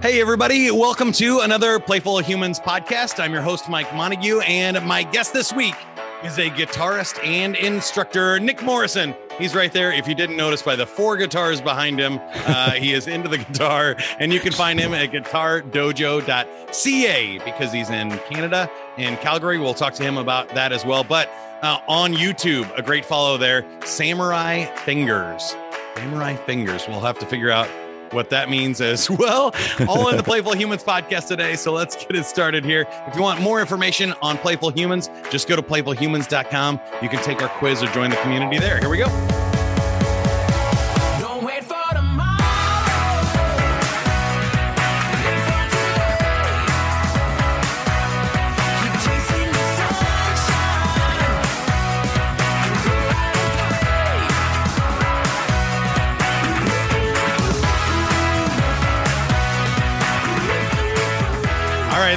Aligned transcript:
Hey, 0.00 0.20
everybody. 0.20 0.70
Welcome 0.70 1.10
to 1.14 1.40
another 1.40 1.80
Playful 1.80 2.20
Humans 2.20 2.60
podcast. 2.60 3.18
I'm 3.18 3.32
your 3.32 3.42
host, 3.42 3.68
Mike 3.68 3.92
Montague, 3.92 4.38
and 4.42 4.80
my 4.86 5.02
guest 5.02 5.32
this 5.32 5.52
week 5.52 5.74
is 6.22 6.38
a 6.38 6.50
guitarist 6.50 7.18
and 7.26 7.56
instructor, 7.56 8.38
Nick 8.38 8.62
Morrison. 8.62 9.12
He's 9.38 9.56
right 9.56 9.72
there. 9.72 9.90
If 9.90 10.06
you 10.06 10.14
didn't 10.14 10.36
notice 10.36 10.62
by 10.62 10.76
the 10.76 10.86
four 10.86 11.16
guitars 11.16 11.60
behind 11.60 11.98
him, 11.98 12.20
uh, 12.32 12.70
he 12.74 12.92
is 12.92 13.08
into 13.08 13.28
the 13.28 13.38
guitar, 13.38 13.96
and 14.20 14.32
you 14.32 14.38
can 14.38 14.52
find 14.52 14.78
him 14.78 14.94
at 14.94 15.10
guitardojo.ca 15.10 17.38
because 17.38 17.72
he's 17.72 17.90
in 17.90 18.10
Canada 18.30 18.70
and 18.98 19.18
Calgary. 19.18 19.58
We'll 19.58 19.74
talk 19.74 19.94
to 19.94 20.04
him 20.04 20.16
about 20.16 20.48
that 20.50 20.70
as 20.70 20.84
well. 20.84 21.02
But 21.02 21.28
uh, 21.62 21.80
on 21.88 22.14
YouTube, 22.14 22.72
a 22.78 22.82
great 22.82 23.04
follow 23.04 23.36
there, 23.36 23.66
Samurai 23.84 24.66
Fingers. 24.76 25.56
Samurai 25.96 26.36
Fingers. 26.36 26.86
We'll 26.86 27.00
have 27.00 27.18
to 27.18 27.26
figure 27.26 27.50
out 27.50 27.68
what 28.12 28.30
that 28.30 28.50
means 28.50 28.80
as 28.80 29.10
well. 29.10 29.54
All 29.88 30.08
in 30.08 30.16
the 30.16 30.22
Playful 30.22 30.54
Humans 30.54 30.84
podcast 30.84 31.28
today. 31.28 31.56
So 31.56 31.72
let's 31.72 31.96
get 31.96 32.14
it 32.14 32.24
started 32.24 32.64
here. 32.64 32.86
If 33.06 33.14
you 33.16 33.22
want 33.22 33.40
more 33.40 33.60
information 33.60 34.14
on 34.22 34.38
Playful 34.38 34.70
Humans, 34.70 35.10
just 35.30 35.48
go 35.48 35.56
to 35.56 35.62
playfulhumans.com. 35.62 36.80
You 37.02 37.08
can 37.08 37.22
take 37.22 37.42
our 37.42 37.48
quiz 37.48 37.82
or 37.82 37.86
join 37.88 38.10
the 38.10 38.16
community 38.16 38.58
there. 38.58 38.78
Here 38.78 38.88
we 38.88 38.98
go. 38.98 39.47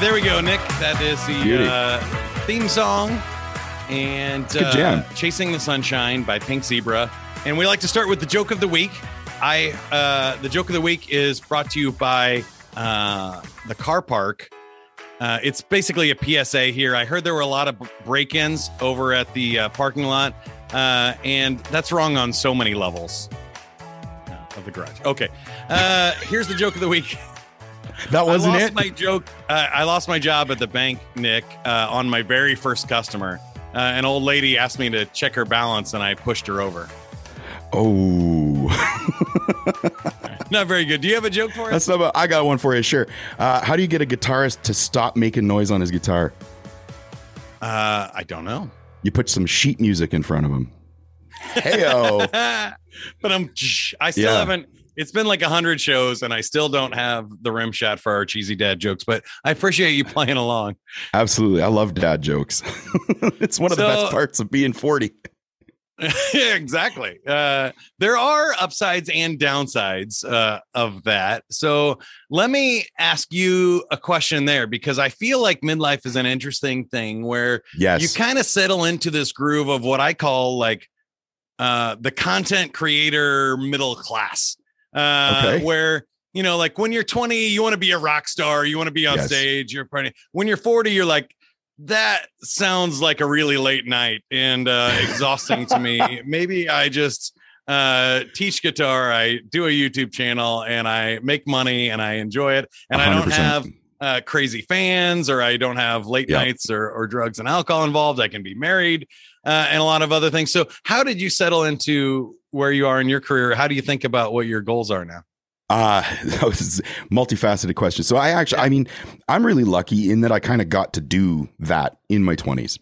There 0.02 0.16
we 0.16 0.22
go, 0.22 0.42
Nick. 0.42 0.60
That 0.80 1.00
is 1.00 1.24
the 1.28 1.72
uh, 1.72 2.00
theme 2.48 2.68
song 2.68 3.12
and 3.88 4.46
uh. 4.58 5.04
Chasing 5.14 5.52
the 5.52 5.60
Sunshine 5.60 6.24
by 6.24 6.40
Pink 6.40 6.64
Zebra. 6.64 7.12
And 7.46 7.56
we 7.56 7.68
like 7.68 7.82
to 7.82 7.88
start 7.88 8.10
with 8.10 8.20
the 8.20 8.26
joke 8.26 8.50
of 8.50 8.60
the 8.60 8.68
week. 8.68 8.90
I 9.44 9.74
uh, 9.92 10.42
the 10.42 10.50
joke 10.50 10.70
of 10.70 10.74
the 10.74 10.82
week 10.82 11.12
is 11.12 11.40
brought 11.40 11.70
to 11.72 11.80
you 11.80 11.92
by 11.92 12.44
uh, 12.76 13.44
the 13.68 13.76
car 13.76 14.02
park. 14.02 14.50
Uh, 15.20 15.38
it's 15.44 15.62
basically 15.62 16.10
a 16.10 16.16
PSA 16.16 16.68
here. 16.68 16.96
I 16.96 17.06
heard 17.06 17.24
there 17.24 17.36
were 17.36 17.42
a 17.42 17.46
lot 17.46 17.68
of 17.68 17.76
break-ins 18.04 18.72
over 18.82 19.14
at 19.14 19.32
the 19.36 19.60
uh, 19.60 19.70
parking 19.70 20.06
lot, 20.06 20.34
uh, 20.74 21.14
and 21.24 21.60
that's 21.66 21.92
wrong 21.92 22.18
on 22.18 22.34
so 22.34 22.56
many 22.56 22.74
levels 22.74 23.30
of 24.58 24.66
the 24.66 24.72
garage. 24.72 25.00
Okay, 25.06 25.28
uh, 25.70 26.14
here's 26.22 26.48
the 26.48 26.56
joke 26.56 26.74
of 26.74 26.82
the 26.82 26.90
week. 26.90 27.20
That 28.10 28.26
wasn't 28.26 28.56
I 28.56 28.60
lost 28.60 28.72
it. 28.72 28.74
my 28.74 28.90
joke. 28.90 29.26
Uh, 29.50 29.68
I 29.74 29.84
lost 29.84 30.08
my 30.08 30.18
job 30.20 30.50
at 30.52 30.60
the 30.60 30.68
bank, 30.68 31.00
Nick, 31.16 31.46
uh, 31.66 31.88
on 31.90 32.10
my 32.10 32.22
very 32.22 32.56
first 32.56 32.90
customer. 32.90 33.40
Uh, 33.74 33.78
an 33.78 34.04
old 34.06 34.24
lady 34.24 34.58
asked 34.58 34.80
me 34.80 34.90
to 34.90 35.06
check 35.06 35.34
her 35.36 35.46
balance, 35.46 35.94
and 35.94 36.02
I 36.04 36.16
pushed 36.16 36.48
her 36.48 36.60
over. 36.62 36.90
oh, 37.74 38.68
Not 40.52 40.68
very 40.68 40.84
good. 40.84 41.00
Do 41.02 41.08
you 41.08 41.16
have 41.16 41.24
a 41.24 41.30
joke 41.30 41.52
for 41.52 41.72
us? 41.72 41.86
that's 41.86 41.88
not. 41.88 42.12
I 42.16 42.28
got 42.28 42.46
one 42.46 42.58
for 42.58 42.76
you. 42.76 42.82
Sure. 42.82 43.08
Uh, 43.40 43.64
how 43.64 43.76
do 43.78 43.82
you 43.82 43.88
get 43.88 44.02
a 44.02 44.06
guitarist 44.06 44.64
to 44.64 44.74
stop 44.74 45.16
making 45.16 45.48
noise 45.48 45.72
on 45.72 45.80
his 45.80 45.92
guitar? 45.92 46.34
Uh, 47.62 48.10
I 48.14 48.24
don't 48.28 48.44
know. 48.44 48.70
You 49.04 49.12
put 49.12 49.30
some 49.30 49.46
sheet 49.46 49.80
music 49.80 50.14
in 50.14 50.24
front 50.24 50.46
of 50.46 50.52
him. 50.52 50.70
Heyo. 51.54 52.30
but 53.22 53.32
I'm. 53.32 53.50
I 54.02 54.12
still 54.12 54.24
Yeah. 54.26 54.40
haven't. 54.40 54.68
It's 54.96 55.12
been 55.12 55.26
like 55.26 55.42
a 55.42 55.50
hundred 55.50 55.80
shows, 55.80 56.22
and 56.22 56.34
I 56.34 56.42
still 56.42 56.70
don't 56.70 56.94
have 56.94 57.30
the 57.42 57.52
rim 57.52 57.72
shot 57.72 58.00
for 58.00 58.12
our 58.12 58.26
cheesy 58.26 58.56
dad 58.56 58.80
jokes. 58.80 59.04
But 59.04 59.24
I 59.44 59.52
appreciate 59.52 59.92
you 59.92 60.04
playing 60.04 60.38
along. 60.38 60.76
Absolutely. 61.14 61.62
I 61.64 61.68
love 61.68 61.94
dad 61.94 62.22
jokes. 62.22 62.62
it's 63.40 63.60
one 63.60 63.72
of 63.72 63.78
the 63.78 63.86
best 63.86 64.12
parts 64.12 64.40
of 64.40 64.52
being 64.52 64.74
40. 64.74 65.12
Yeah, 66.34 66.56
exactly. 66.56 67.20
Uh, 67.28 67.72
there 68.00 68.18
are 68.18 68.54
upsides 68.60 69.10
and 69.14 69.38
downsides 69.38 70.26
uh, 70.26 70.60
of 70.74 71.04
that. 71.04 71.44
So 71.52 72.00
let 72.32 72.50
me 72.50 72.88
ask 72.98 73.32
you 73.32 73.86
a 73.92 73.98
question 73.98 74.46
there 74.46 74.66
because 74.66 74.98
I 74.98 75.10
feel 75.10 75.40
like 75.42 75.62
midlife 75.62 76.06
is 76.08 76.16
an 76.16 76.26
interesting 76.26 76.86
thing 76.86 77.24
where 77.24 77.62
Yes. 77.78 78.02
you 78.02 78.10
kind 78.10 78.40
of 78.40 78.46
settle 78.48 78.86
into 78.86 79.12
this 79.12 79.32
groove 79.32 79.68
of 79.70 79.84
what 79.84 80.00
I 80.00 80.14
call 80.16 80.58
like 80.58 80.88
uh, 81.60 81.96
the 82.00 82.10
content 82.10 82.74
creator 82.74 83.56
middle 83.58 83.94
class, 83.96 84.58
uh, 84.96 85.44
Okay. 85.56 85.64
where 85.64 86.06
you 86.34 86.44
know, 86.44 86.56
like 86.56 86.78
when 86.80 86.94
you're 86.94 87.04
20, 87.04 87.48
you 87.48 87.62
want 87.62 87.74
to 87.74 87.78
be 87.78 87.92
a 87.92 87.98
rock 87.98 88.26
star, 88.26 88.64
you 88.66 88.78
want 88.78 88.88
to 88.88 88.94
be 88.94 89.06
on 89.06 89.18
Yes. 89.18 89.26
stage. 89.28 89.74
You're 89.74 89.84
pretty. 89.84 90.14
When 90.32 90.48
you're 90.48 90.56
40, 90.56 90.90
you're 90.92 91.04
like, 91.04 91.36
that 91.80 92.28
sounds 92.42 93.02
like 93.02 93.20
a 93.20 93.26
really 93.26 93.58
late 93.58 93.86
night 93.86 94.22
and 94.32 94.70
uh, 94.70 94.94
exhausting 95.02 95.66
to 95.66 95.78
me. 95.80 96.22
Maybe 96.26 96.70
I 96.70 96.88
just 96.88 97.38
uh, 97.68 98.22
teach 98.34 98.62
guitar, 98.62 99.12
I 99.12 99.40
do 99.50 99.66
a 99.66 99.70
YouTube 99.70 100.14
channel, 100.14 100.64
and 100.64 100.88
I 100.88 101.20
make 101.20 101.46
money 101.48 101.90
and 101.90 102.02
I 102.02 102.14
enjoy 102.14 102.54
it, 102.54 102.70
and 102.90 103.02
I 103.02 103.10
don't 103.10 103.30
have 103.32 103.68
uh, 104.00 104.22
crazy 104.26 104.62
fans 104.62 105.30
or 105.30 105.42
I 105.42 105.58
don't 105.58 105.76
have 105.78 106.08
late 106.08 106.30
Yeah. 106.30 106.38
nights 106.38 106.70
or, 106.72 106.90
or 106.90 107.08
drugs 107.08 107.40
and 107.40 107.48
alcohol 107.48 107.84
involved. 107.84 108.20
I 108.22 108.30
can 108.30 108.42
be 108.42 108.56
married 108.56 109.06
uh, 109.46 109.68
and 109.70 109.80
a 109.80 109.84
lot 109.84 110.02
of 110.02 110.12
other 110.12 110.30
things. 110.30 110.52
So, 110.52 110.68
how 110.84 111.04
did 111.04 111.22
you 111.22 111.30
settle 111.30 111.64
into 111.64 112.36
where 112.52 112.72
you 112.72 112.88
are 112.88 113.00
in 113.02 113.10
your 113.10 113.22
career? 113.22 113.56
How 113.56 113.68
do 113.68 113.76
you 113.76 113.82
think 113.82 114.04
about 114.04 114.34
what 114.34 114.46
your 114.46 114.62
goals 114.62 114.92
are 114.92 115.06
now? 115.06 115.24
Uh, 115.70 116.02
that 116.26 116.44
was 116.44 116.82
multifaceted 117.12 117.76
question. 117.76 118.04
So 118.04 118.18
I 118.18 118.30
actually, 118.30 118.60
I 118.60 118.70
mean, 118.70 118.88
I'm 119.30 119.46
really 119.46 119.64
lucky 119.64 120.12
in 120.12 120.22
that 120.22 120.32
I 120.32 120.40
kind 120.40 120.62
of 120.62 120.70
got 120.70 120.94
to 120.94 121.02
do 121.02 121.50
that 121.60 121.98
in 122.10 122.24
my 122.24 122.36
20s. 122.36 122.78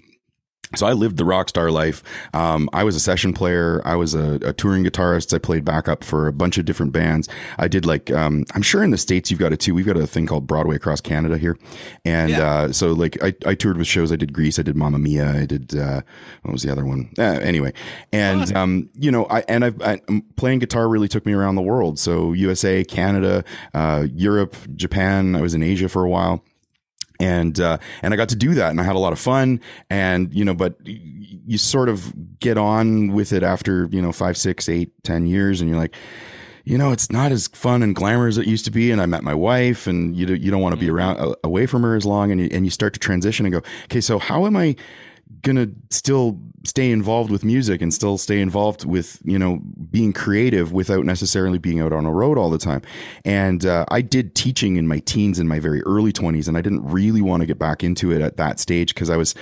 So 0.75 0.85
I 0.85 0.93
lived 0.93 1.17
the 1.17 1.25
rock 1.25 1.49
star 1.49 1.71
life. 1.71 2.03
Um, 2.33 2.69
I 2.73 2.83
was 2.83 2.95
a 2.95 2.99
session 2.99 3.33
player. 3.33 3.81
I 3.85 3.95
was 3.95 4.13
a, 4.13 4.35
a 4.45 4.53
touring 4.53 4.83
guitarist. 4.83 5.33
I 5.33 5.39
played 5.39 5.65
backup 5.65 6.03
for 6.03 6.27
a 6.27 6.33
bunch 6.33 6.59
of 6.59 6.65
different 6.65 6.91
bands. 6.91 7.27
I 7.57 7.67
did 7.67 7.87
like, 7.87 8.11
um, 8.11 8.45
I'm 8.53 8.61
sure 8.61 8.83
in 8.83 8.91
the 8.91 8.97
States 8.97 9.31
you've 9.31 9.39
got 9.39 9.51
it 9.51 9.59
too. 9.59 9.73
We've 9.73 9.85
got 9.85 9.97
a 9.97 10.05
thing 10.05 10.27
called 10.27 10.45
Broadway 10.45 10.75
across 10.75 11.01
Canada 11.01 11.39
here. 11.39 11.57
And, 12.05 12.29
Yeah. 12.29 12.49
uh, 12.51 12.71
so 12.71 12.93
like 12.93 13.17
I, 13.23 13.33
I 13.47 13.55
toured 13.55 13.77
with 13.77 13.87
shows. 13.87 14.11
I 14.11 14.15
did 14.15 14.31
Grease. 14.31 14.59
I 14.59 14.61
did 14.61 14.75
Mamma 14.75 14.99
Mia. 14.99 15.31
I 15.41 15.45
did, 15.45 15.75
uh, 15.75 16.01
what 16.43 16.51
was 16.51 16.61
the 16.61 16.71
other 16.71 16.85
one? 16.85 17.09
Uh, 17.17 17.23
anyway. 17.23 17.73
And, 18.13 18.55
um, 18.55 18.89
you 18.93 19.09
know, 19.09 19.25
I, 19.25 19.43
and 19.47 19.65
I've, 19.65 19.81
I, 19.81 20.01
um, 20.07 20.23
playing 20.35 20.59
guitar 20.59 20.87
really 20.87 21.07
took 21.07 21.25
me 21.25 21.33
around 21.33 21.55
the 21.55 21.63
world. 21.63 21.97
So 21.97 22.33
USA, 22.33 22.83
Canada, 22.83 23.43
uh, 23.73 24.05
Europe, 24.13 24.55
Japan. 24.75 25.35
I 25.35 25.41
was 25.41 25.55
in 25.55 25.63
Asia 25.63 25.89
for 25.89 26.03
a 26.03 26.09
while 26.09 26.43
and 27.19 27.59
uh, 27.59 27.77
and 28.01 28.13
I 28.13 28.17
got 28.17 28.29
to 28.29 28.35
do 28.35 28.53
that, 28.55 28.71
and 28.71 28.79
I 28.79 28.83
had 28.83 28.95
a 28.95 28.99
lot 28.99 29.13
of 29.13 29.19
fun, 29.19 29.59
and 29.89 30.33
you 30.33 30.45
know, 30.45 30.53
but 30.53 30.75
you 30.85 31.57
sort 31.57 31.89
of 31.89 32.13
get 32.39 32.57
on 32.57 33.11
with 33.13 33.33
it 33.33 33.43
after 33.43 33.87
you 33.91 34.01
know 34.01 34.11
five, 34.11 34.37
six, 34.37 34.69
eight, 34.69 34.91
ten 35.03 35.25
years, 35.25 35.59
and 35.61 35.69
you're 35.69 35.79
like, 35.79 35.95
you 36.63 36.77
know, 36.77 36.91
it's 36.91 37.11
not 37.11 37.31
as 37.31 37.47
fun 37.47 37.83
and 37.83 37.95
glamorous 37.95 38.37
as 38.37 38.45
it 38.45 38.47
used 38.47 38.65
to 38.65 38.71
be, 38.71 38.91
and 38.91 39.01
I 39.01 39.05
met 39.05 39.23
my 39.23 39.33
wife, 39.33 39.87
and 39.87 40.15
you 40.15 40.25
don't- 40.25 40.41
you 40.41 40.51
don't 40.51 40.61
want 40.61 40.75
to 40.75 40.79
be 40.79 40.89
around 40.89 41.17
uh, 41.19 41.33
away 41.43 41.65
from 41.65 41.81
her 41.83 41.95
as 41.95 42.05
long, 42.05 42.31
and 42.31 42.39
you, 42.41 42.49
and 42.51 42.65
you 42.65 42.71
start 42.71 42.93
to 42.93 42.99
transition 42.99 43.45
and 43.45 43.53
go, 43.53 43.61
okay, 43.85 44.01
so 44.01 44.19
how 44.19 44.45
am 44.45 44.55
I 44.55 44.75
gonna 45.41 45.67
still 45.89 46.39
stay 46.65 46.91
involved 46.91 47.31
with 47.31 47.45
music 47.45 47.81
and 47.81 47.93
still 47.93 48.17
stay 48.17 48.41
involved 48.41 48.83
with 48.83 49.19
you 49.23 49.39
know 49.39 49.61
being 49.89 50.11
creative 50.11 50.73
without 50.73 51.05
necessarily 51.05 51.57
being 51.57 51.79
out 51.79 51.93
on 51.93 52.05
a 52.05 52.11
road 52.11 52.37
all 52.37 52.49
the 52.49 52.57
time 52.57 52.81
and 53.23 53.65
uh, 53.65 53.85
i 53.89 54.01
did 54.01 54.35
teaching 54.35 54.75
in 54.75 54.85
my 54.87 54.99
teens 54.99 55.39
in 55.39 55.47
my 55.47 55.57
very 55.59 55.81
early 55.83 56.11
20s 56.11 56.47
and 56.49 56.57
i 56.57 56.61
didn't 56.61 56.83
really 56.83 57.21
want 57.21 57.39
to 57.41 57.45
get 57.47 57.57
back 57.57 57.83
into 57.83 58.11
it 58.11 58.21
at 58.21 58.35
that 58.35 58.59
stage 58.59 58.93
because 58.93 59.09
i 59.09 59.15
was 59.15 59.33